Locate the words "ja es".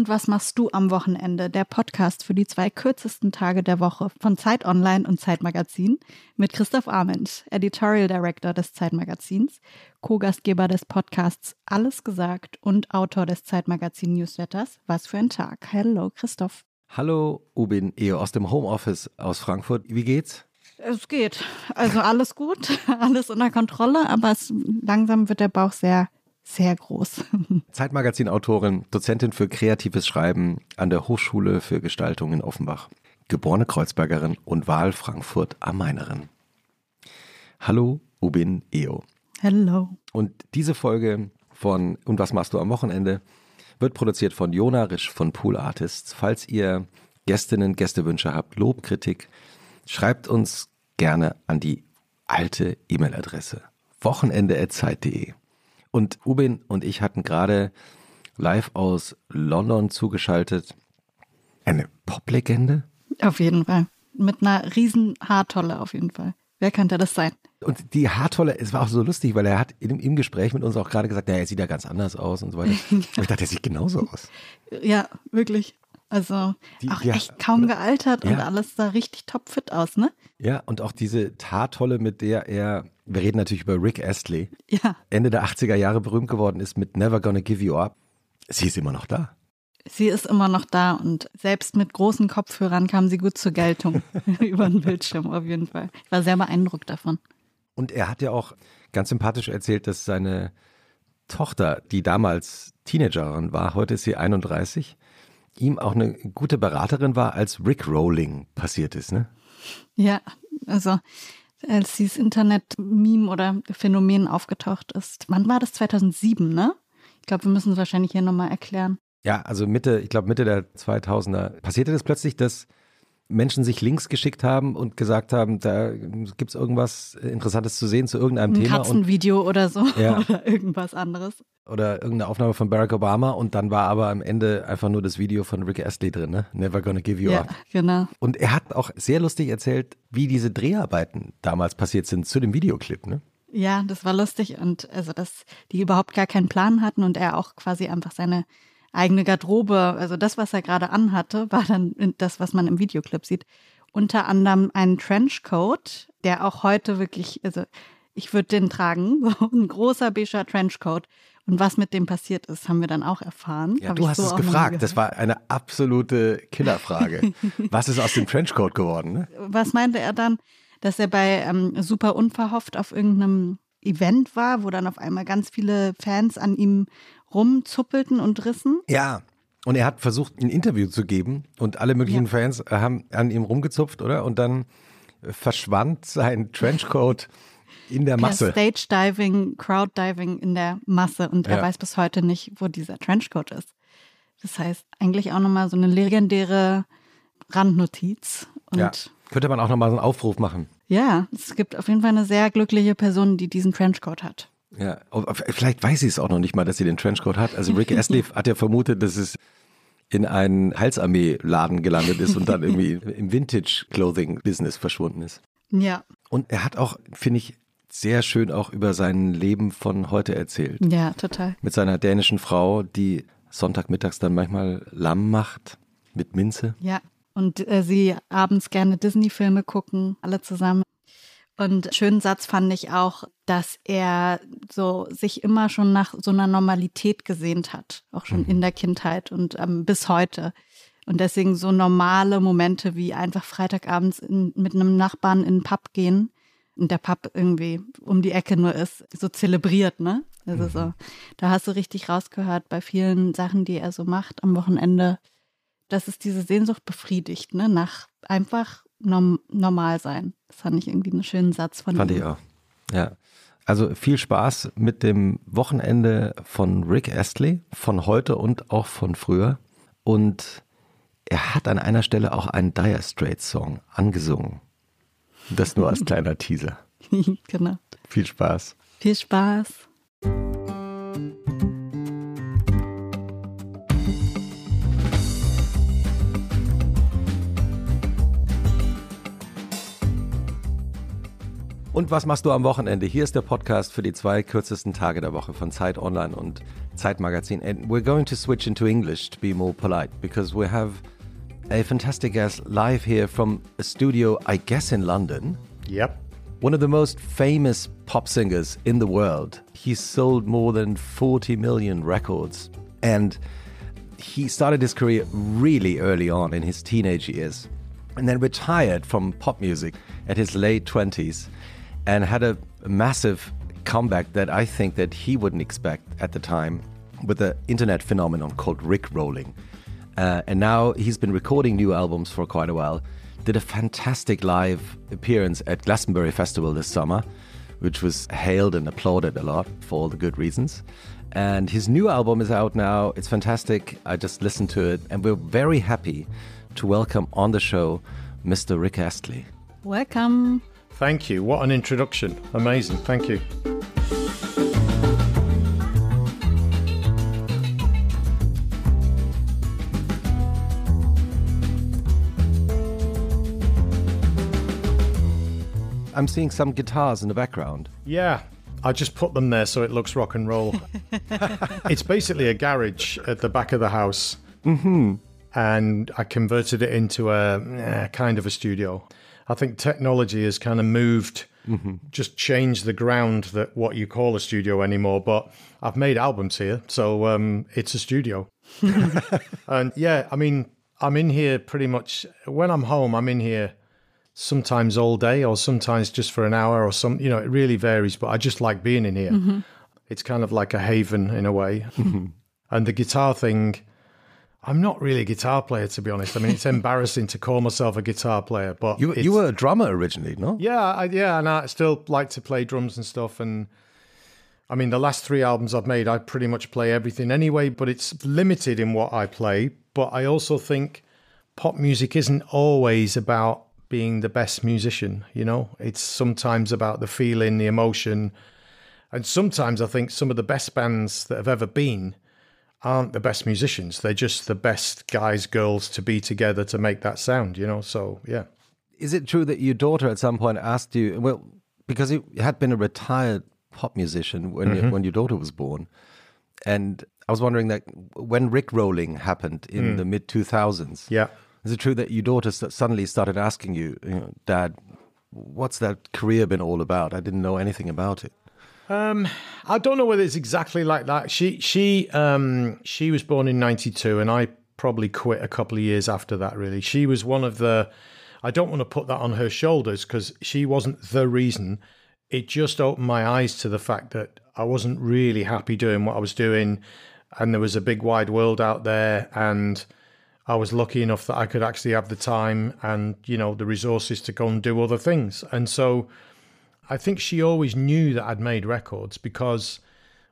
200.88-201.54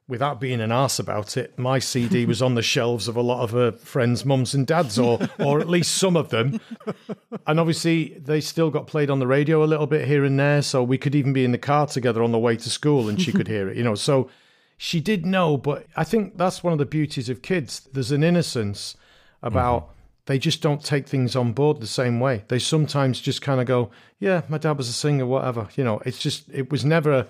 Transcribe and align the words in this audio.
without 0.09 0.41
being 0.41 0.61
an 0.61 0.73
arse 0.73 0.99
about 0.99 1.37
it, 1.37 1.57
my 1.57 1.79
CD 1.79 2.27
was 2.33 2.43
on 2.43 2.57
the 2.57 2.63
shelves 2.63 3.07
of 3.07 3.15
a 3.15 3.21
lot 3.21 3.45
of 3.45 3.53
her 3.53 3.71
friends' 3.71 4.25
mums 4.25 4.55
and 4.55 4.67
dads, 4.67 4.99
or 4.99 5.21
or 5.39 5.61
at 5.61 5.69
least 5.69 5.95
some 5.95 6.17
of 6.17 6.31
them. 6.31 6.61
And 7.47 7.61
obviously, 7.61 8.19
they 8.19 8.41
still 8.41 8.71
got 8.71 8.89
played 8.89 9.09
on 9.09 9.21
the 9.21 9.27
radio 9.29 9.63
a 9.63 9.67
little 9.73 9.87
bit 9.87 10.09
here 10.09 10.25
and 10.25 10.37
there, 10.37 10.61
so 10.63 10.83
we 10.83 10.99
could 10.99 11.15
even 11.15 11.33
be 11.33 11.45
in 11.45 11.53
the 11.53 11.59
car 11.59 11.87
together 11.87 12.25
on 12.25 12.33
the 12.33 12.41
way 12.41 12.57
to 12.57 12.69
school, 12.69 13.09
and 13.09 13.23
she 13.23 13.31
could 13.31 13.47
hear 13.47 13.69
it. 13.69 13.77
You 13.77 13.85
know, 13.85 13.95
so 13.95 14.29
she 14.77 15.01
did 15.01 15.25
know. 15.25 15.57
But 15.57 15.87
I 15.95 16.03
think 16.03 16.37
that's 16.37 16.65
one 16.65 16.73
of 16.73 16.81
the 16.81 16.87
beauties 16.87 17.29
of 17.29 17.41
kids. 17.41 17.89
There's 17.93 18.11
an 18.11 18.25
innocence 18.25 18.97
about 19.43 19.83
mm-hmm. 19.83 19.98
They 20.29 20.39
just 20.39 20.61
don't 20.61 20.85
take 20.85 21.09
things 21.09 21.35
on 21.35 21.53
board 21.53 21.81
the 21.81 21.87
same 21.87 22.21
way. 22.21 22.45
They 22.49 22.59
sometimes 22.59 23.19
just 23.19 23.41
kind 23.41 23.63
of 23.63 23.67
go, 23.67 23.91
"Yeah, 24.19 24.43
my 24.47 24.59
dad 24.59 24.77
was 24.77 24.87
a 24.87 24.93
singer, 24.93 25.25
whatever." 25.25 25.69
You 25.75 25.85
know, 25.85 26.03
it's 26.05 26.19
just 26.19 26.45
it 26.53 26.71
was 26.71 26.85
never. 26.85 27.11
A, 27.13 27.27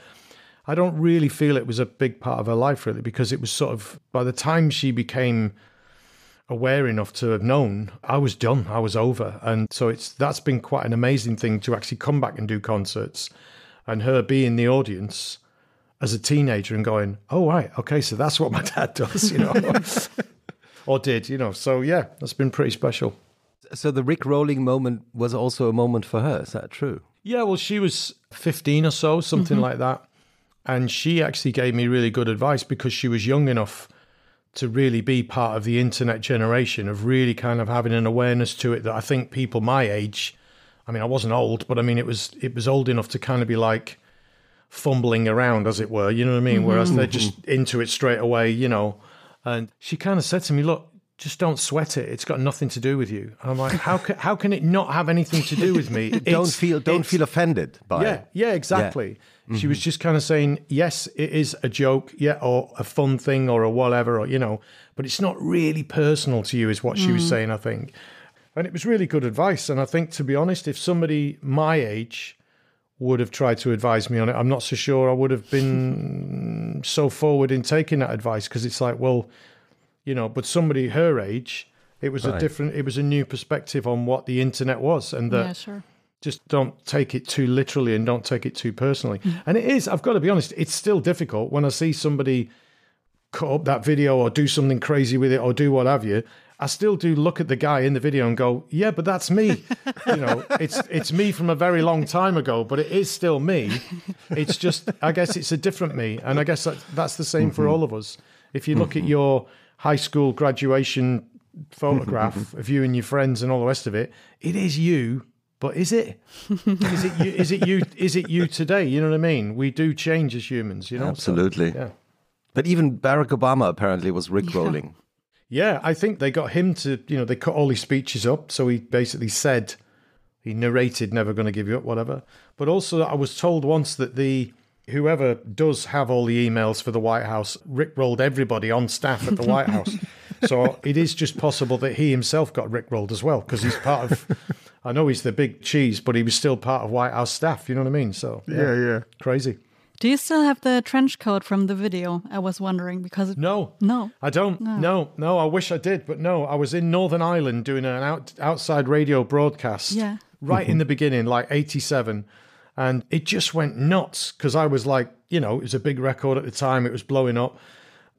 I 0.67 0.75
don't 0.75 0.99
really 0.99 1.29
feel 1.29 1.57
it 1.57 1.67
was 1.67 1.79
a 1.79 1.87
big 1.87 2.19
part 2.19 2.41
of 2.41 2.47
her 2.47 2.57
life 2.57 2.85
really 2.87 3.01
because 3.01 3.31
it 3.33 3.41
was 3.41 3.53
sort 3.53 3.73
of 3.73 4.01
by 4.11 4.25
the 4.25 4.33
time 4.33 4.69
she 4.69 4.91
became 4.91 5.53
aware 6.49 6.89
enough 6.89 7.13
to 7.13 7.29
have 7.29 7.43
known, 7.43 7.93
I 8.03 8.19
was 8.19 8.35
done. 8.35 8.67
I 8.69 8.81
was 8.81 8.97
over, 8.97 9.39
and 9.43 9.69
so 9.73 9.87
it's 9.87 10.13
that's 10.13 10.41
been 10.41 10.59
quite 10.59 10.85
an 10.85 10.93
amazing 10.93 11.37
thing 11.37 11.61
to 11.61 11.77
actually 11.77 11.99
come 11.99 12.21
back 12.21 12.37
and 12.37 12.49
do 12.49 12.59
concerts, 12.59 13.31
and 13.87 14.03
her 14.03 14.23
be 14.23 14.45
in 14.45 14.57
the 14.57 14.69
audience 14.69 15.39
as 16.01 16.13
a 16.15 16.19
teenager 16.19 16.75
and 16.75 16.85
going, 16.85 17.19
"Oh 17.31 17.47
right, 17.49 17.71
okay, 17.79 18.01
so 18.01 18.17
that's 18.17 18.41
what 18.41 18.51
my 18.51 18.63
dad 18.75 18.95
does," 18.95 19.31
you 19.31 19.39
know, 19.39 19.53
or 20.89 20.99
did, 20.99 21.29
you 21.29 21.37
know. 21.37 21.53
So 21.53 21.83
yeah, 21.83 22.07
that's 22.19 22.33
been 22.33 22.51
pretty 22.51 22.71
special. 22.71 23.15
So 23.75 23.91
the 23.91 24.03
Rick 24.03 24.25
rolling 24.25 24.65
moment 24.65 25.03
was 25.13 25.35
also 25.35 25.69
a 25.69 25.73
moment 25.73 26.07
for 26.07 26.21
her. 26.21 26.41
Is 26.41 26.53
that 26.53 26.71
true? 26.71 27.03
Yeah, 27.23 27.43
well, 27.43 27.57
she 27.57 27.79
was 27.79 28.15
15 28.33 28.87
or 28.87 28.91
so, 28.91 29.21
something 29.21 29.57
mm-hmm. 29.57 29.65
like 29.65 29.79
that. 29.79 30.05
And 30.65 30.91
she 30.91 31.23
actually 31.23 31.53
gave 31.53 31.75
me 31.75 31.89
really 31.89 32.11
good 32.11 32.29
advice 32.29 32.63
because 32.63 32.95
she 32.95 33.07
was 33.07 33.27
young 33.27 33.49
enough 33.49 33.89
to 34.55 34.67
really 34.67 35.03
be 35.03 35.23
part 35.23 35.59
of 35.59 35.65
the 35.65 35.79
internet 35.79 36.23
generation, 36.23 36.89
of 36.89 37.05
really 37.05 37.35
kind 37.35 37.61
of 37.61 37.69
having 37.69 37.93
an 37.93 38.07
awareness 38.07 38.55
to 38.55 38.73
it 38.73 38.83
that 38.85 38.95
I 38.95 39.01
think 39.01 39.31
people 39.31 39.61
my 39.61 39.83
age, 39.83 40.37
I 40.87 40.93
mean, 40.93 41.03
I 41.03 41.07
wasn't 41.07 41.35
old, 41.35 41.69
but 41.69 41.79
I 41.79 41.83
mean, 41.83 41.99
it 41.99 42.07
was 42.07 42.31
it 42.41 42.55
was 42.55 42.67
old 42.67 42.89
enough 42.89 43.09
to 43.09 43.19
kind 43.19 43.43
of 43.43 43.49
be 43.49 43.57
like 43.57 43.99
fumbling 44.71 45.29
around, 45.29 45.67
as 45.67 45.81
it 45.81 45.91
were. 45.91 46.11
You 46.11 46.25
know 46.25 46.33
what 46.33 46.39
I 46.39 46.53
mean? 46.53 46.65
Whereas 46.65 46.95
they're 46.95 47.07
mm-hmm. 47.07 47.13
just 47.13 47.45
into 47.45 47.83
it 47.83 47.91
straight 47.91 48.21
away, 48.21 48.51
you 48.51 48.71
know. 48.71 48.97
And 49.49 49.69
she 49.79 49.97
kind 49.97 50.19
of 50.19 50.25
said 50.25 50.43
to 50.45 50.53
me, 50.53 50.63
"Look, 50.63 50.93
just 51.17 51.39
don't 51.39 51.59
sweat 51.59 51.97
it. 51.97 52.09
It's 52.09 52.25
got 52.25 52.41
nothing 52.41 52.69
to 52.71 52.81
do 52.81 52.99
with 52.99 53.11
you." 53.11 53.37
And 53.41 53.51
I'm 53.51 53.59
like, 53.59 53.73
"How 53.73 53.99
can 53.99 54.17
how 54.17 54.37
can 54.37 54.53
it 54.53 54.63
not 54.63 54.93
have 54.93 55.09
anything 55.09 55.43
to 55.45 55.57
do 55.57 55.75
with 55.75 55.91
me? 55.91 56.11
don't 56.11 56.53
feel 56.53 56.81
don't 56.81 57.07
feel 57.07 57.23
offended 57.23 57.79
by 57.89 58.03
yeah, 58.03 58.15
it. 58.15 58.27
yeah, 58.33 58.53
exactly. 58.53 59.19
She 59.51 59.55
mm-hmm. 59.55 59.69
was 59.71 59.81
just 59.81 59.99
kind 59.99 60.15
of 60.15 60.23
saying, 60.23 60.59
yes, 60.69 61.07
it 61.17 61.31
is 61.31 61.57
a 61.63 61.71
joke, 61.71 62.13
yeah, 62.19 62.39
or 62.43 62.71
a 62.77 62.85
fun 62.85 63.17
thing, 63.17 63.49
or 63.49 63.63
a 63.63 63.71
whatever, 63.71 64.21
or 64.21 64.27
you 64.27 64.39
know, 64.39 64.61
but 64.95 65.07
it's 65.07 65.23
not 65.23 65.41
really 65.41 65.83
personal 65.83 66.43
to 66.43 66.59
you, 66.59 66.69
is 66.69 66.85
what 66.85 66.99
she 66.99 67.13
was 67.13 67.25
mm. 67.25 67.29
saying. 67.31 67.51
I 67.51 67.57
think, 67.57 67.95
and 68.55 68.67
it 68.67 68.75
was 68.75 68.85
really 68.85 69.07
good 69.07 69.25
advice. 69.25 69.71
And 69.71 69.81
I 69.81 69.87
think, 69.87 70.11
to 70.13 70.25
be 70.25 70.37
honest, 70.37 70.69
if 70.69 70.77
somebody 70.77 71.39
my 71.41 71.77
age 71.77 72.38
would 72.99 73.21
have 73.21 73.31
tried 73.31 73.59
to 73.59 73.73
advise 73.73 74.11
me 74.11 74.19
on 74.19 74.29
it, 74.29 74.33
I'm 74.33 74.49
not 74.49 74.63
so 74.63 74.75
sure 74.75 75.09
I 75.09 75.13
would 75.13 75.31
have 75.31 75.49
been 75.51 76.83
so 76.85 77.09
forward 77.09 77.53
in 77.53 77.63
taking 77.63 78.01
that 78.01 78.11
advice 78.11 78.49
because 78.49 78.65
it's 78.65 78.81
like, 78.81 78.99
well, 78.99 79.29
you 80.05 80.15
know, 80.15 80.29
but 80.29 80.45
somebody 80.45 80.89
her 80.89 81.21
age, 81.21 81.71
it 82.01 82.11
was 82.11 82.25
a 82.25 82.39
different, 82.39 82.75
it 82.75 82.85
was 82.85 82.97
a 82.97 83.03
new 83.03 83.25
perspective 83.25 83.87
on 83.87 84.07
what 84.07 84.27
the 84.27 84.41
internet 84.41 84.81
was, 84.81 85.13
and 85.13 85.31
that 85.31 85.47
yeah, 85.47 85.53
sure. 85.53 85.85
just 86.21 86.47
don't 86.49 86.85
take 86.87 87.15
it 87.15 87.29
too 87.29 87.47
literally 87.47 87.95
and 87.95 88.07
don't 88.07 88.25
take 88.25 88.47
it 88.47 88.55
too 88.55 88.73
personally. 88.73 89.19
Mm. 89.19 89.43
And 89.47 89.59
it 89.59 89.65
is, 89.65 89.87
I've 89.87 90.03
got 90.03 90.15
to 90.15 90.21
be 90.21 90.31
honest, 90.31 90.53
it's 90.57 90.75
still 90.75 91.01
difficult 91.01 91.53
when 91.53 91.65
I 91.65 91.69
see 91.69 91.93
somebody 91.93 92.51
cut 93.33 93.53
up 93.53 93.65
that 93.67 93.85
video 93.85 94.17
or 94.17 94.31
do 94.31 94.47
something 94.47 94.81
crazy 94.81 95.19
with 95.19 95.33
it 95.33 95.39
or 95.39 95.53
do 95.53 95.71
what 95.71 95.87
have 95.87 96.05
you. 96.05 96.23
I 96.61 96.67
still 96.67 96.97
do 96.97 97.15
look 97.15 97.41
at 97.41 97.47
the 97.47 97.57
guy 97.57 97.81
in 97.81 97.93
the 97.93 98.01
video 98.01 98.27
and 98.27 98.37
go, 98.37 98.65
yeah, 98.71 98.91
but 98.91 99.05
that's 99.05 99.31
me. 99.31 99.63
you 100.07 100.17
know, 100.17 100.45
it's 100.61 100.79
it's 100.91 101.13
me 101.13 101.31
from 101.31 101.51
a 101.51 101.55
very 101.55 101.83
long 101.83 102.05
time 102.05 102.37
ago, 102.37 102.65
but 102.65 102.81
it 102.81 102.91
is 102.91 103.11
still 103.11 103.39
me. 103.39 103.81
It's 104.31 104.57
just, 104.57 104.91
I 105.01 105.13
guess 105.13 105.37
it's 105.37 105.53
a 105.53 105.57
different 105.57 105.95
me, 105.95 106.19
and 106.25 106.41
I 106.41 106.45
guess 106.45 106.65
that, 106.65 106.79
that's 106.95 107.17
the 107.17 107.25
same 107.25 107.51
for 107.51 107.63
mm-hmm. 107.63 107.73
all 107.73 107.85
of 107.85 107.95
us. 107.95 108.19
If 108.53 108.67
you 108.67 108.75
look 108.75 108.97
at 108.97 109.03
mm-hmm. 109.03 109.11
your 109.11 109.47
high 109.77 109.97
school 109.97 110.33
graduation 110.33 111.25
photograph 111.71 112.37
mm-hmm. 112.37 112.59
of 112.59 112.69
you 112.69 112.83
and 112.83 112.95
your 112.97 113.05
friends 113.05 113.43
and 113.43 113.53
all 113.53 113.61
the 113.61 113.67
rest 113.67 113.87
of 113.87 113.95
it, 113.95 114.13
it 114.41 114.57
is 114.57 114.79
you. 114.79 115.25
But 115.61 115.77
is 115.77 115.91
it? 115.91 116.21
Is 116.49 117.05
it 117.05 117.19
you? 117.19 117.33
Is 117.33 117.53
it 117.53 117.67
you? 117.67 117.83
Is 117.97 118.17
it 118.17 118.29
you 118.29 118.47
today? 118.47 118.85
You 118.85 119.01
know 119.01 119.09
what 119.09 119.15
I 119.15 119.19
mean? 119.19 119.57
We 119.57 119.71
do 119.71 119.93
change 119.93 120.37
as 120.37 120.49
humans. 120.51 120.91
You 120.91 120.99
know, 120.99 121.07
So, 121.07 121.11
Absolutely. 121.11 121.73
yeah. 121.73 121.91
But 122.55 122.67
even 122.67 122.99
Barack 122.99 123.29
Obama 123.29 123.69
apparently 123.69 124.11
was 124.11 124.29
rickrolling. 124.29 124.85
Yeah, 124.85 124.91
I 125.83 125.95
think 125.95 126.19
they 126.19 126.31
got 126.31 126.53
him 126.53 126.75
to, 126.75 126.99
you 127.09 127.17
know, 127.17 127.25
they 127.25 127.37
cut 127.37 127.55
all 127.55 127.69
his 127.71 127.81
speeches 127.81 128.27
up. 128.27 128.53
So 128.53 128.69
he 128.69 128.79
basically 128.79 129.29
said, 129.29 129.75
he 130.41 130.55
narrated, 130.55 131.13
never 131.13 131.33
going 131.33 131.47
to 131.47 131.53
give 131.53 131.69
you 131.69 131.77
up, 131.77 131.85
whatever. 131.85 132.23
But 132.57 132.69
also, 132.69 133.03
I 133.03 133.15
was 133.15 133.37
told 133.37 133.65
once 133.65 133.95
that 133.97 134.17
the, 134.17 134.53
whoever 134.91 135.35
does 135.35 135.87
have 135.87 136.11
all 136.11 136.25
the 136.25 136.49
emails 136.49 136.83
for 136.83 136.91
the 136.91 137.01
White 137.01 137.25
House, 137.25 137.57
rickrolled 137.69 138.21
everybody 138.21 138.71
on 138.71 138.89
staff 138.89 139.27
at 139.27 139.37
the 139.37 139.43
White 139.49 139.69
House. 139.69 139.97
So 140.47 140.79
it 140.85 140.97
is 140.97 141.15
just 141.15 141.37
possible 141.37 141.79
that 141.79 141.95
he 141.95 142.11
himself 142.11 142.53
got 142.53 142.69
rickrolled 142.69 143.11
as 143.11 143.23
well, 143.23 143.41
because 143.41 143.63
he's 143.63 143.77
part 143.77 144.13
of, 144.13 144.27
I 144.85 144.93
know 144.93 145.09
he's 145.09 145.23
the 145.23 145.33
big 145.33 145.63
cheese, 145.63 146.01
but 146.01 146.15
he 146.15 146.23
was 146.23 146.35
still 146.35 146.57
part 146.57 146.85
of 146.85 146.91
White 146.91 147.13
House 147.13 147.33
staff. 147.33 147.69
You 147.69 147.75
know 147.75 147.83
what 147.83 147.89
I 147.89 147.93
mean? 147.93 148.13
So, 148.13 148.43
yeah, 148.47 148.75
yeah. 148.75 149.01
crazy. 149.21 149.59
Do 150.01 150.09
you 150.09 150.17
still 150.17 150.43
have 150.43 150.61
the 150.61 150.81
trench 150.85 151.19
coat 151.19 151.43
from 151.43 151.67
the 151.67 151.75
video? 151.75 152.23
I 152.31 152.39
was 152.39 152.61
wondering 152.61 153.03
because 153.03 153.31
it, 153.31 153.39
No. 153.39 153.75
no. 153.81 154.13
I 154.23 154.31
don't. 154.31 154.61
No. 154.61 155.11
no, 155.17 155.39
I 155.39 155.45
wish 155.45 155.73
I 155.73 155.77
did, 155.77 156.07
but 156.07 156.21
no. 156.21 156.45
I 156.45 156.55
was 156.55 156.73
in 156.73 156.91
Northern 156.91 157.23
Ireland 157.23 157.65
doing 157.65 157.85
an 157.85 158.03
out, 158.03 158.33
outside 158.39 158.87
radio 158.89 159.25
broadcast. 159.25 159.93
Yeah. 159.93 160.19
Right 160.41 160.67
in 160.67 160.73
mm-hmm. 160.75 160.79
the 160.79 160.85
beginning, 160.85 161.27
like 161.27 161.49
87. 161.51 162.25
And 162.77 163.05
it 163.11 163.27
just 163.27 163.55
went 163.55 163.77
nuts 163.77 164.31
because 164.31 164.55
I 164.55 164.67
was 164.67 164.87
like, 164.87 165.11
you 165.29 165.41
know, 165.41 165.57
it 165.57 165.63
was 165.63 165.75
a 165.75 165.81
big 165.81 165.99
record 165.99 166.39
at 166.39 166.45
the 166.45 166.53
time. 166.53 166.87
It 166.87 166.93
was 166.93 167.03
blowing 167.03 167.37
up. 167.37 167.59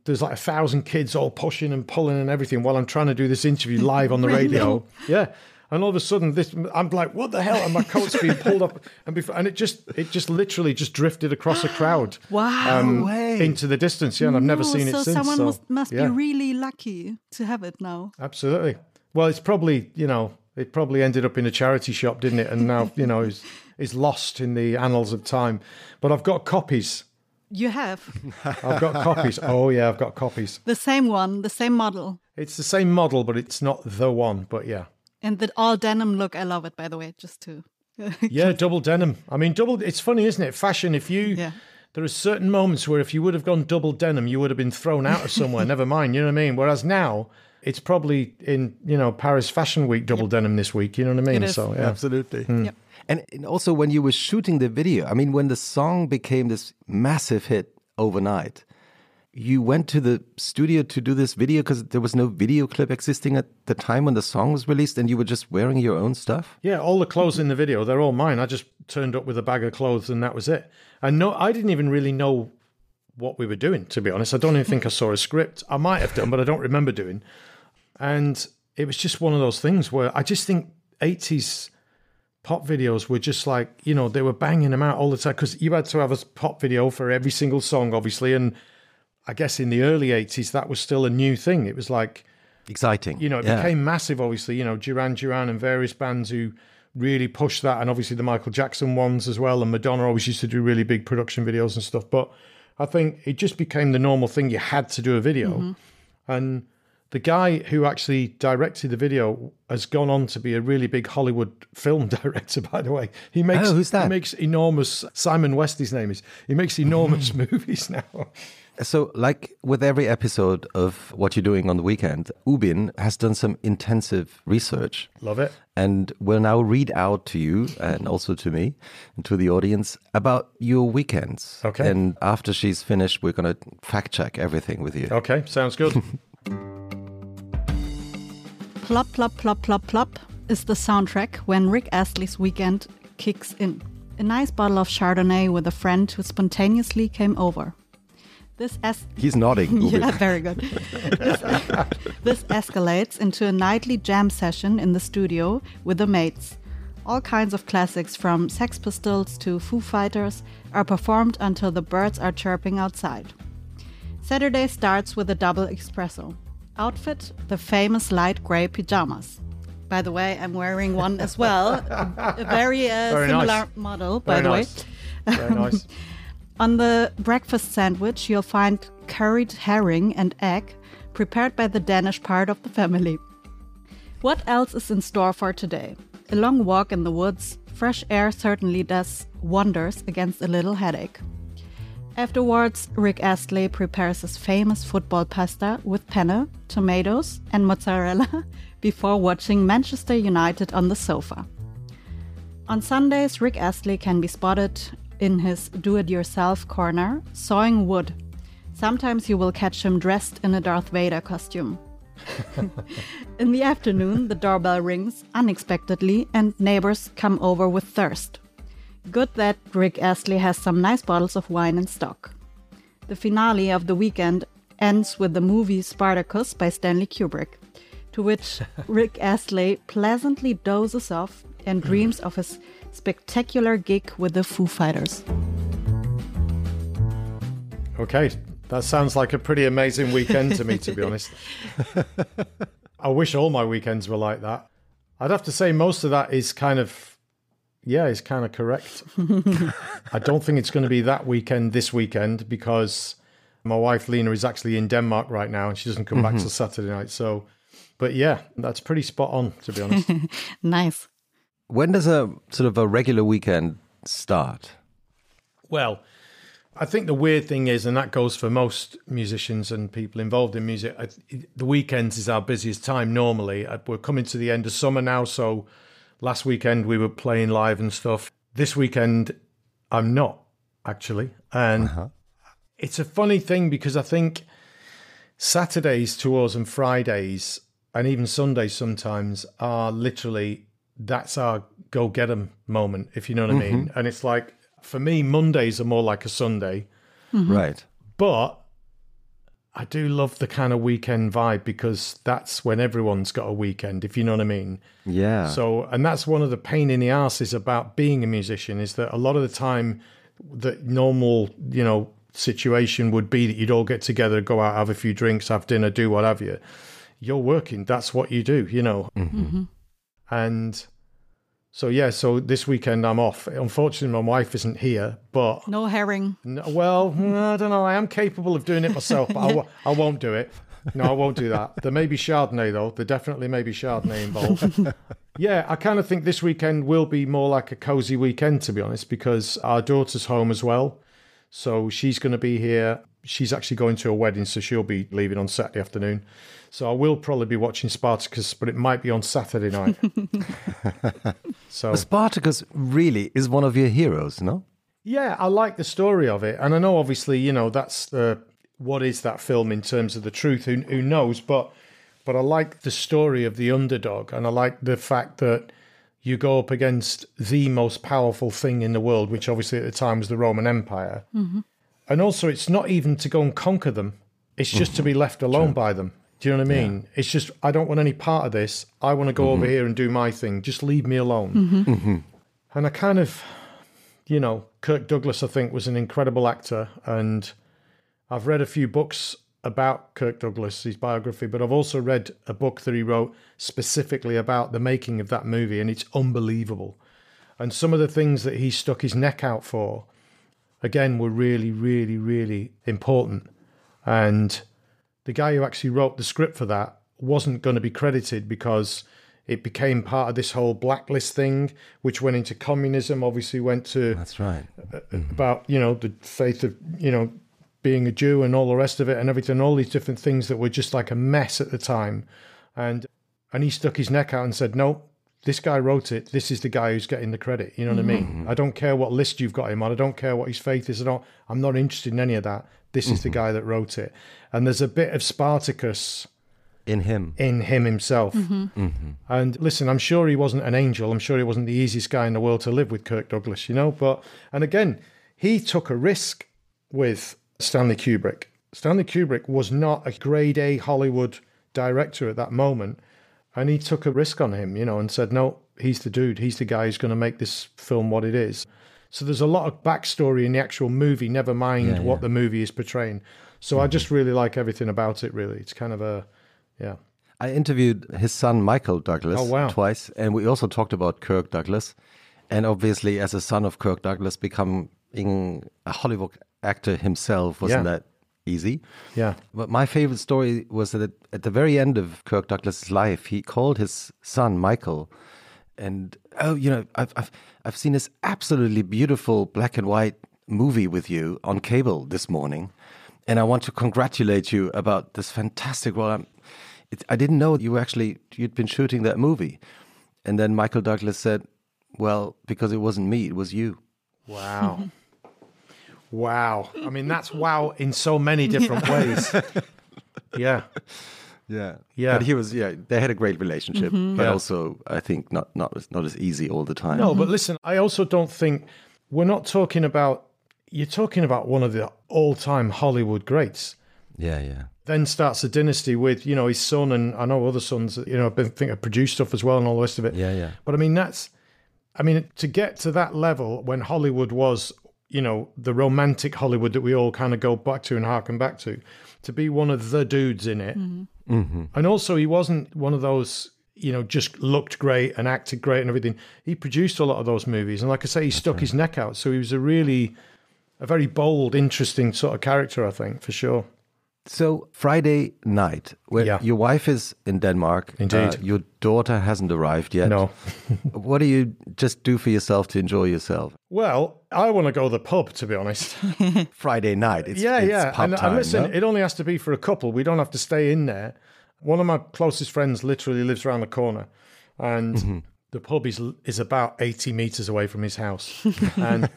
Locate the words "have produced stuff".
528.69-529.33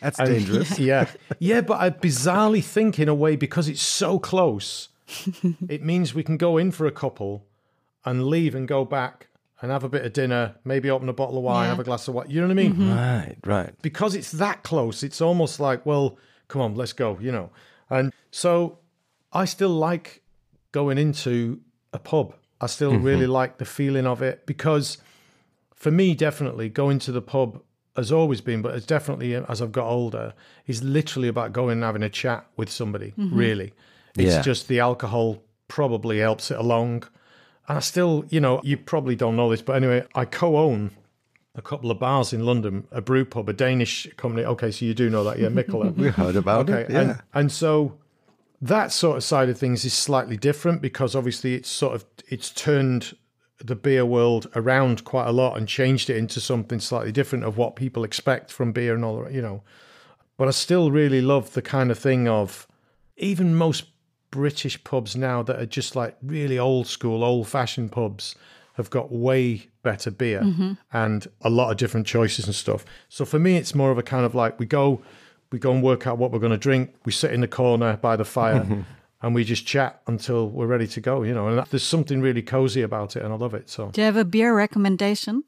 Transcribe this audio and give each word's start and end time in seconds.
That's 0.00 0.18
and- 0.18 0.28
dangerous. 0.28 0.78
Yeah, 0.78 1.10
yeah. 1.38 1.60
But 1.62 1.80
I 1.80 1.90
bizarrely 1.90 2.62
think, 2.62 2.98
in 2.98 3.08
a 3.08 3.14
way, 3.14 3.36
because 3.36 3.68
it's 3.68 3.82
so 3.82 4.18
close, 4.18 4.88
it 5.68 5.82
means 5.82 6.14
we 6.14 6.22
can 6.22 6.36
go 6.36 6.58
in 6.58 6.70
for 6.70 6.86
a 6.86 6.92
couple 6.92 7.46
and 8.04 8.26
leave 8.26 8.54
and 8.54 8.68
go 8.68 8.84
back 8.84 9.28
and 9.62 9.70
have 9.70 9.84
a 9.84 9.88
bit 9.88 10.04
of 10.04 10.12
dinner, 10.12 10.56
maybe 10.64 10.90
open 10.90 11.08
a 11.08 11.12
bottle 11.12 11.38
of 11.38 11.44
wine, 11.44 11.64
Yeah. 11.64 11.68
have 11.70 11.80
a 11.80 11.84
glass 11.84 12.06
of 12.06 12.14
wine. 12.14 12.26
You 12.28 12.42
know 12.42 12.48
what 12.48 12.52
I 12.52 12.54
mean? 12.54 12.74
Mm-hmm. 12.74 12.94
Right, 12.94 13.36
right. 13.46 13.82
because 13.82 14.14
it's 14.14 14.32
that 14.32 14.62
close, 14.62 15.02
it's 15.02 15.22
almost 15.22 15.58
like, 15.58 15.86
well, 15.86 16.18
come 16.48 16.60
on, 16.60 16.74
let's 16.74 16.92
go, 16.92 17.18
you 17.18 17.32
know. 17.32 17.50
And 17.88 18.12
so 18.30 18.78
I 19.32 19.46
still 19.46 19.70
like 19.70 20.22
going 20.72 20.98
into 20.98 21.60
a 21.94 21.98
pub. 21.98 22.34
I 22.60 22.66
still 22.66 22.92
mm-hmm. 22.92 23.04
really 23.04 23.26
like 23.26 23.56
the 23.58 23.64
feeling 23.64 24.06
of 24.06 24.20
it 24.20 24.44
because 24.44 24.98
for 25.74 25.90
me, 25.90 26.14
definitely 26.14 26.68
going 26.68 26.98
to 27.00 27.12
the 27.12 27.22
pub 27.22 27.60
has 27.96 28.10
always 28.10 28.40
been, 28.40 28.62
but 28.62 28.74
it's 28.74 28.86
definitely 28.86 29.34
as 29.34 29.62
I've 29.62 29.72
got 29.72 29.88
older, 29.88 30.34
is 30.66 30.82
literally 30.82 31.28
about 31.28 31.52
going 31.52 31.74
and 31.74 31.84
having 31.84 32.02
a 32.02 32.08
chat 32.08 32.46
with 32.56 32.70
somebody, 32.70 33.12
mm-hmm. 33.18 33.36
really. 33.36 33.72
It's 34.16 34.34
Yeah. 34.34 34.42
just 34.42 34.68
the 34.68 34.80
alcohol 34.80 35.42
probably 35.68 36.18
helps 36.18 36.50
it 36.50 36.58
along. 36.58 37.04
And 37.68 37.78
I 37.78 37.80
still, 37.80 38.24
you 38.28 38.40
know, 38.40 38.60
you 38.64 38.76
probably 38.76 39.16
don't 39.16 39.36
know 39.36 39.50
this, 39.50 39.62
but 39.62 39.76
anyway, 39.76 40.04
I 40.14 40.24
co 40.24 40.56
own 40.56 40.90
a 41.54 41.62
couple 41.62 41.90
of 41.90 42.00
bars 42.00 42.32
in 42.32 42.44
London, 42.44 42.86
a 42.90 43.00
brew 43.00 43.24
pub, 43.24 43.48
a 43.48 43.52
Danish 43.52 44.08
company. 44.16 44.44
Okay, 44.44 44.70
so 44.72 44.84
you 44.84 44.94
do 44.94 45.08
know 45.08 45.22
that, 45.24 45.38
yeah, 45.38 45.48
Mikkeller. 45.48 45.96
We 45.96 46.08
heard 46.08 46.36
about 46.36 46.68
okay, 46.68 46.82
it. 46.82 46.90
Yeah. 46.90 47.00
and, 47.00 47.22
and 47.32 47.52
so 47.52 47.96
that 48.60 48.92
sort 48.92 49.16
of 49.16 49.24
side 49.24 49.48
of 49.48 49.58
things 49.58 49.84
is 49.84 49.92
slightly 49.94 50.36
different 50.36 50.82
because 50.82 51.14
obviously 51.14 51.54
it's 51.54 51.68
sort 51.68 51.94
of 51.94 52.04
it's 52.28 52.50
turned 52.50 53.16
the 53.64 53.74
beer 53.74 54.04
world 54.04 54.46
around 54.54 55.04
quite 55.04 55.26
a 55.26 55.32
lot 55.32 55.56
and 55.56 55.66
changed 55.66 56.10
it 56.10 56.18
into 56.18 56.38
something 56.38 56.78
slightly 56.78 57.10
different 57.10 57.44
of 57.44 57.56
what 57.56 57.76
people 57.76 58.04
expect 58.04 58.52
from 58.52 58.72
beer 58.72 58.94
and 58.94 59.04
all 59.04 59.22
that, 59.22 59.32
you 59.32 59.40
know. 59.40 59.62
But 60.36 60.48
I 60.48 60.50
still 60.50 60.90
really 60.90 61.22
love 61.22 61.54
the 61.54 61.62
kind 61.62 61.90
of 61.90 61.98
thing 61.98 62.28
of 62.28 62.68
even 63.16 63.54
most 63.54 63.86
British 64.30 64.82
pubs 64.84 65.16
now 65.16 65.42
that 65.42 65.58
are 65.58 65.66
just 65.66 65.96
like 65.96 66.16
really 66.22 66.58
old 66.58 66.86
school, 66.86 67.24
old 67.24 67.48
fashioned 67.48 67.90
pubs 67.90 68.34
have 68.74 68.90
got 68.90 69.10
way 69.10 69.68
better 69.82 70.10
beer 70.10 70.40
mm-hmm. 70.40 70.72
and 70.92 71.28
a 71.40 71.48
lot 71.48 71.70
of 71.70 71.76
different 71.78 72.06
choices 72.06 72.44
and 72.44 72.54
stuff. 72.54 72.84
So 73.08 73.24
for 73.24 73.38
me, 73.38 73.56
it's 73.56 73.74
more 73.74 73.90
of 73.90 73.98
a 73.98 74.02
kind 74.02 74.26
of 74.26 74.34
like 74.34 74.58
we 74.58 74.66
go, 74.66 75.00
we 75.52 75.58
go 75.58 75.72
and 75.72 75.82
work 75.82 76.06
out 76.06 76.18
what 76.18 76.32
we're 76.32 76.38
going 76.38 76.52
to 76.52 76.58
drink. 76.58 76.94
We 77.04 77.12
sit 77.12 77.32
in 77.32 77.40
the 77.40 77.48
corner 77.48 77.96
by 77.96 78.16
the 78.16 78.24
fire 78.24 78.84
and 79.22 79.34
we 79.34 79.44
just 79.44 79.66
chat 79.66 80.02
until 80.06 80.48
we're 80.50 80.66
ready 80.66 80.86
to 80.86 81.00
go, 81.00 81.22
you 81.22 81.34
know. 81.34 81.48
And 81.48 81.66
there's 81.68 81.82
something 81.82 82.20
really 82.20 82.42
cozy 82.42 82.82
about 82.82 83.16
it, 83.16 83.22
and 83.22 83.32
I 83.32 83.36
love 83.36 83.54
it. 83.54 83.70
So 83.70 83.90
Do 83.90 84.00
you 84.00 84.04
have 84.06 84.16
a 84.16 84.24
beer 84.24 84.54
recommendation 84.54 85.44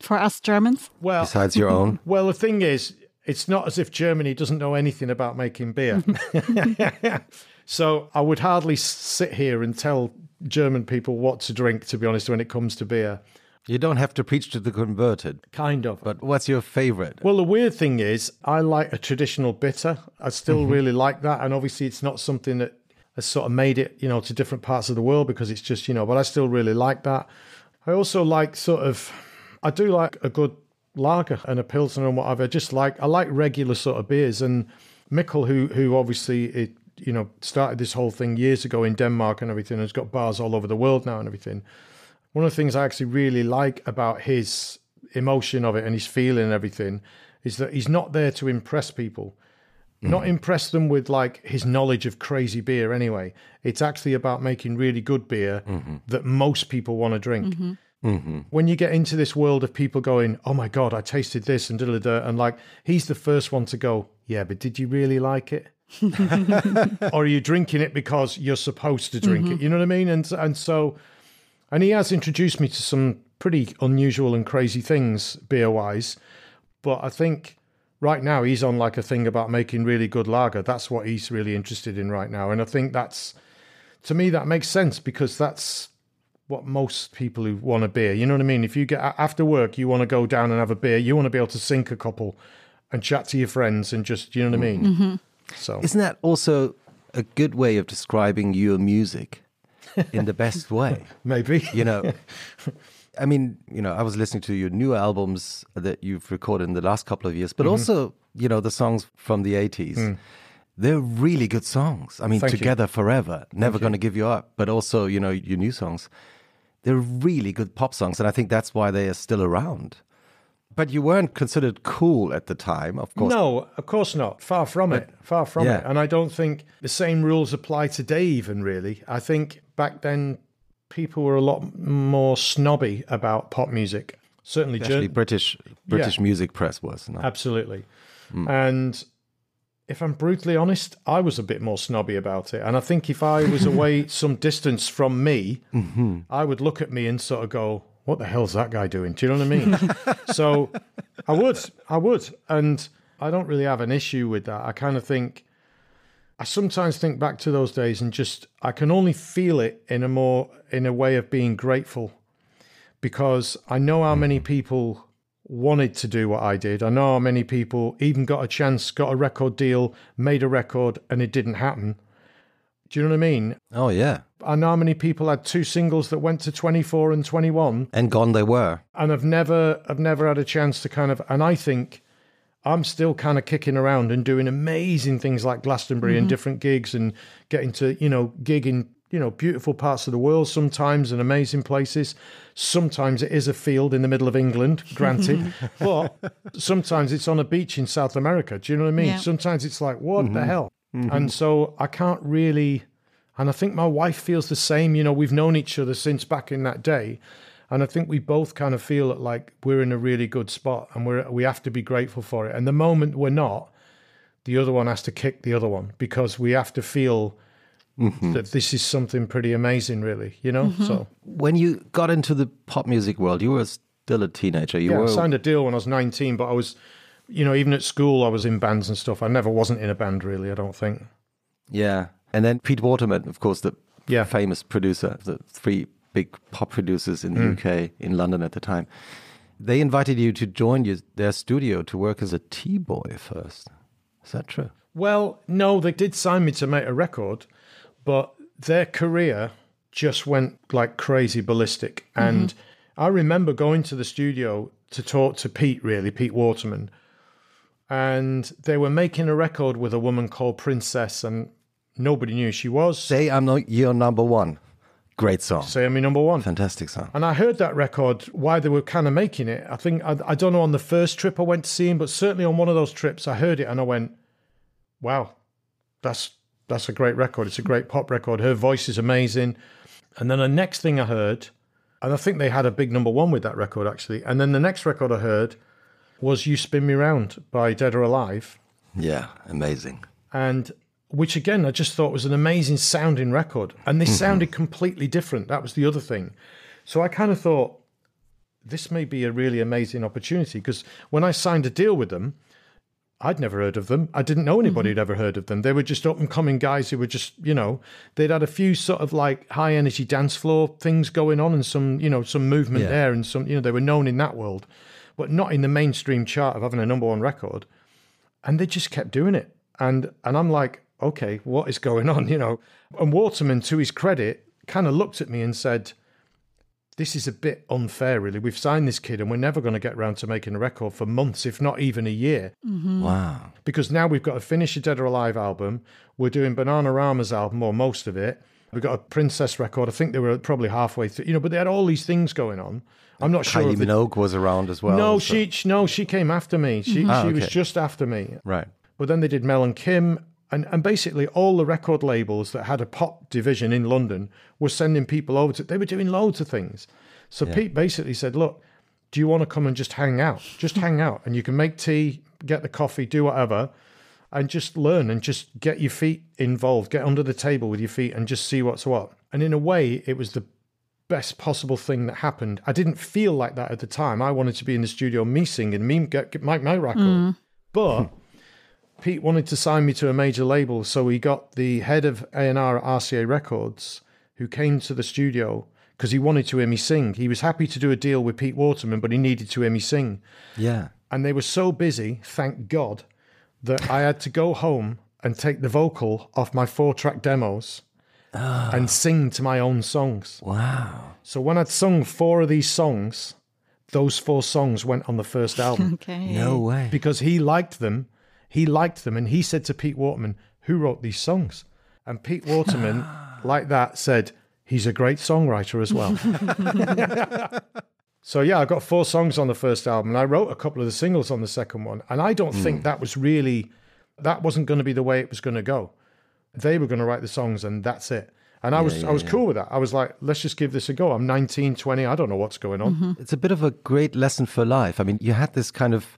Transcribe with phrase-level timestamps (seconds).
[0.00, 0.90] for us Germans?
[1.00, 2.00] well, Besides your own.
[2.04, 6.02] Well, the thing is, it's not as if Germany doesn't know anything about making beer.
[7.64, 10.12] so I would hardly sit here and tell
[10.46, 13.20] German people what to drink, to be honest, when it comes to beer.
[13.66, 15.50] You don't have to preach to the converted.
[15.50, 16.02] Kind of.
[16.02, 17.20] But what's your favorite?
[17.22, 19.98] Well, the weird thing is, I like a traditional bitter.
[20.20, 20.72] I still mm-hmm.
[20.72, 21.42] really like that.
[21.42, 22.74] And obviously, it's not something that
[23.16, 25.60] has sort of made it, you know, to different parts of the world because it's
[25.60, 27.28] just, you know, but I still really like that.
[27.86, 29.12] I also like sort of,
[29.62, 30.56] I do like a good
[30.96, 32.44] lager and a pilsner and whatever.
[32.44, 34.42] I Just like, I like regular sort of beers.
[34.42, 34.66] And
[35.12, 39.42] Mikkel, who, who obviously, it, you know, started this whole thing years ago in Denmark
[39.42, 41.62] and everything, has got bars all over the world now and everything.
[42.32, 44.78] One of the things I actually really like about his
[45.12, 47.00] emotion of it and his feeling and everything
[47.44, 49.36] is that he's not there to impress people.
[50.02, 53.32] Not impress them with like his knowledge of crazy beer anyway.
[53.62, 55.96] It's actually about making really good beer mm-hmm.
[56.08, 57.54] that most people want to drink.
[57.54, 57.72] Mm-hmm.
[58.04, 58.40] Mm-hmm.
[58.50, 61.70] When you get into this world of people going, "Oh my god, I tasted this,"
[61.70, 64.78] and da da da, and like he's the first one to go, "Yeah, but did
[64.78, 65.68] you really like it?"
[67.14, 69.62] or are you drinking it because you're supposed to drink it?
[69.62, 70.08] You know what I mean?
[70.10, 70.98] And and so
[71.70, 76.16] and he has introduced me to some pretty unusual and crazy things beer wise.
[76.82, 77.56] But I think
[78.00, 80.62] right now he's on like a thing about making really good lager.
[80.62, 82.50] That's what he's really interested in right now.
[82.50, 83.34] And I think that's,
[84.04, 85.88] to me, that makes sense because that's
[86.46, 88.64] what most people who want a beer, you know what I mean?
[88.64, 91.16] If you get after work, you want to go down and have a beer, you
[91.16, 92.36] want to be able to sink a couple
[92.92, 94.84] and chat to your friends and just, you know what I mean?
[94.84, 95.14] Mm-hmm.
[95.56, 96.74] So, Isn't that also
[97.14, 99.42] a good way of describing your music
[100.12, 101.04] in the best way?
[101.24, 101.66] maybe.
[101.72, 102.12] You know,
[103.18, 106.74] I mean, you know, I was listening to your new albums that you've recorded in
[106.74, 107.62] the last couple of years, Mm-hmm.
[107.64, 110.16] but also, you know, the songs from the 80s.
[110.76, 112.20] They're really good songs.
[112.20, 112.42] I mean, Mm.
[112.42, 112.58] Thank you.
[112.58, 116.08] Together Forever, Never Gonna Give You Up, but also, you know, your new songs.
[116.82, 119.98] They're really good pop songs, and I think that's why they are still around.
[120.74, 123.32] But you weren't considered cool at the time, of course.
[123.32, 124.42] No, of course not.
[124.42, 125.08] Far from it.
[125.22, 125.78] Far from yeah.
[125.78, 125.84] it.
[125.86, 129.02] And I don't think the same rules apply today, even really.
[129.06, 130.38] I think back then
[130.88, 134.18] people were a lot more snobby about pop music.
[134.42, 137.08] Certainly, Especially jour- British British music press was.
[137.08, 137.20] No?
[137.20, 137.84] absolutely.
[138.32, 138.48] Mm.
[138.48, 139.04] And
[139.88, 142.62] if I'm brutally honest, I was a bit more snobby about it.
[142.62, 146.20] And I think if I was away some distance from me, mm-hmm.
[146.30, 149.12] I would look at me and sort of go, "What the hell's that guy doing?"
[149.12, 150.16] Do you know what I mean?
[150.32, 150.70] so
[151.28, 152.86] I would, I would, and
[153.20, 154.62] I don't really have an issue with that.
[154.62, 155.43] I kind of think.
[156.44, 160.02] I sometimes think back to those days and just I can only feel it in
[160.02, 162.12] a more in a way of being grateful
[163.00, 164.44] because I know how many mm.
[164.44, 165.08] people
[165.44, 166.82] wanted to do what I did.
[166.82, 170.46] I know how many people even got a chance, got a record deal, made a
[170.46, 171.98] record and it didn't happen.
[172.90, 173.56] Do you know what I mean?
[173.72, 177.24] Oh yeah, I know how many people had two singles that went to 24 and
[177.24, 178.82] 21 and gone they were.
[178.94, 182.03] and I've never I've never had a chance to kind of and I think
[182.64, 186.28] I'm still kind of kicking around and doing amazing things like Glastonbury and mm-hmm.
[186.28, 187.12] different gigs and
[187.48, 191.20] getting to, you know, gig in, you know, beautiful parts of the world sometimes and
[191.20, 192.14] amazing places.
[192.54, 195.52] Sometimes it is a field in the middle of England, granted.
[195.78, 196.16] but
[196.54, 198.58] sometimes it's on a beach in South America.
[198.58, 199.06] Do you know what I mean?
[199.06, 199.18] Yeah.
[199.18, 200.48] Sometimes it's like, what the mm-hmm.
[200.48, 200.72] hell?
[200.94, 201.10] Mm-hmm.
[201.10, 202.84] And so I can't really
[203.36, 204.94] and I think my wife feels the same.
[204.94, 207.18] You know, we've known each other since back in that day.
[207.70, 210.50] And I think we both kind of feel that like we're in a really good
[210.50, 212.54] spot and we're we have to be grateful for it.
[212.54, 213.72] And the moment we're not,
[214.44, 217.36] the other one has to kick the other one because we have to feel
[217.98, 218.32] mm-hmm.
[218.32, 220.66] that this is something pretty amazing, really, you know?
[220.66, 220.84] Mm-hmm.
[220.84, 224.78] So When you got into the pop music world, you were still a teenager.
[224.78, 226.76] You yeah, I signed a deal when I was 19, but I was,
[227.28, 229.22] you know, even at school, I was in bands and stuff.
[229.22, 231.04] I never wasn't in a band, really, I don't think.
[231.70, 232.08] Yeah.
[232.32, 233.74] And then Pete Waterman, of course, the
[234.06, 234.24] Yeah.
[234.24, 237.58] famous producer, the three big pop producers in the mm.
[237.58, 238.86] UK, in London at the time.
[239.60, 243.68] They invited you to join you, their studio to work as a T boy first.
[244.24, 244.70] Is that true?
[244.94, 247.46] Well, no, they did sign me to make a record,
[248.04, 249.50] but their career
[249.90, 252.06] just went like crazy ballistic.
[252.16, 252.28] Mm-hmm.
[252.28, 252.54] And
[252.96, 256.90] I remember going to the studio to talk to Pete, really, Pete Waterman.
[257.90, 261.50] And they were making a record with a woman called Princess, and
[261.96, 262.98] nobody knew who she was.
[262.98, 264.58] Say I'm not your number one.
[265.16, 265.62] Great song.
[265.62, 266.42] Say I'm number one.
[266.42, 267.08] Fantastic song.
[267.14, 269.64] And I heard that record why they were kind of making it.
[269.70, 271.98] I think I, I don't know on the first trip I went to see him,
[271.98, 274.10] but certainly on one of those trips I heard it and I went,
[275.00, 275.30] "Wow,
[276.02, 276.30] that's
[276.66, 277.46] that's a great record.
[277.46, 278.40] It's a great pop record.
[278.40, 279.56] Her voice is amazing."
[280.16, 281.48] And then the next thing I heard,
[282.02, 284.22] and I think they had a big number one with that record actually.
[284.24, 285.54] And then the next record I heard
[286.20, 288.58] was "You Spin Me Round" by Dead or Alive
[288.96, 290.04] Yeah, amazing.
[290.32, 290.72] and
[291.14, 294.14] which again I just thought was an amazing sounding record, and they mm-hmm.
[294.14, 295.48] sounded completely different.
[295.48, 296.32] That was the other thing.
[296.84, 297.78] So I kind of thought
[298.64, 302.34] this may be a really amazing opportunity because when I signed a deal with them,
[303.20, 304.08] I'd never heard of them.
[304.12, 304.98] I didn't know anybody mm-hmm.
[304.98, 305.62] who'd ever heard of them.
[305.62, 307.80] They were just up and coming guys who were just, you know,
[308.16, 311.64] they'd had a few sort of like high energy dance floor things going on and
[311.64, 312.90] some, you know, some movement Yeah.
[312.90, 314.66] there and some, you know, they were known in that world,
[315.16, 317.66] but not in the mainstream chart of having a number one record
[318.42, 319.54] and they just kept doing it.
[319.78, 322.28] And and I'm like, okay, what is going on?
[322.34, 322.60] You know.
[322.98, 325.92] And Waterman, to his credit, kind of looked at me and said,
[326.96, 328.38] This is a bit unfair, really.
[328.38, 330.92] We've signed this kid and we're never going to get round to making a record
[330.94, 332.52] for months, if not even a year.
[332.64, 333.52] Wow.
[333.64, 335.82] Because now we've got to finish a Dead or Alive album.
[336.16, 338.40] We're doing Bananarama's album, or most of it.
[338.72, 339.88] We've got a Princess record.
[339.88, 342.32] I think they were probably halfway through, you know, but they had all these things
[342.32, 342.82] going on.
[343.20, 343.62] I'm not sure.
[343.62, 344.96] Kylie of the- Minogue was around as well.
[344.96, 346.82] no, so- she, she no, she came after me.
[346.82, 347.52] She Ah, she was okay.
[347.52, 348.36] just after me.
[348.44, 348.66] Right.
[348.98, 350.18] But then they did Mel and Kim,
[350.54, 354.68] and, and basically all the record labels that had a pop division in London were
[354.68, 355.64] sending people over to.
[355.64, 356.86] They were doing loads of things.
[357.28, 358.62] So Pete basically said, "Look,
[359.10, 360.42] do you want to come and just hang out?
[360.56, 363.70] Just hang out, and you can make tea, get the coffee, do whatever."
[364.30, 367.88] And just learn and just get your feet involved, get under the table with your
[367.88, 369.12] feet and just see what's what.
[369.32, 370.44] And in a way, it was the
[371.08, 372.60] best possible thing that happened.
[372.66, 374.20] I didn't feel like that at the time.
[374.20, 377.02] I wanted to be in the studio, me singing, me get, get my, my record.
[377.02, 377.36] Mm.
[377.72, 378.10] But
[379.00, 382.26] Pete wanted to sign me to a major label, so he got the head of
[382.32, 384.00] A&R at RCA Records,
[384.36, 387.14] who came to the studio because he wanted to hear me sing.
[387.14, 389.70] He was happy to do a deal with Pete Waterman, but he needed to hear
[389.70, 390.20] me sing.
[390.56, 390.88] Yeah.
[391.10, 393.04] And they were so busy, thank God,
[393.62, 397.82] that I had to go home and take the vocal off my four-track demos
[398.34, 398.70] ah.
[398.72, 400.40] and sing to my own songs.
[400.42, 401.14] Wow.
[401.22, 403.34] So when I'd sung four of these songs,
[403.92, 406.34] those four songs went on the first album Okay.
[406.34, 406.88] No way.
[406.90, 408.08] because he liked them.
[408.54, 410.36] He liked them, and he said to Pete Waterman,
[410.66, 411.64] "Who wrote these songs?"
[412.06, 413.04] And Pete Waterman,
[413.42, 414.30] like that, said,
[414.64, 416.14] "He's a great songwriter as well."
[418.22, 420.80] so yeah, I got four songs on the first album, and I wrote a couple
[420.80, 422.04] of the singles on the second one.
[422.08, 422.82] And I don't think hmm.
[422.84, 423.72] that was really
[424.18, 425.90] that wasn't going to be the way it was going to go.
[426.52, 428.32] They were going to write the songs, and that's it.
[428.62, 429.30] And I was yeah, I was yeah.
[429.30, 429.66] cool with that.
[429.68, 431.10] I was like, let's just give this a go.
[431.10, 432.06] I'm 19, 20.
[432.06, 432.94] I don't know what's going on.
[432.94, 433.12] Mm-hmm.
[433.20, 435.00] It's a bit of a great lesson for life.
[435.00, 436.16] I mean, you had this kind of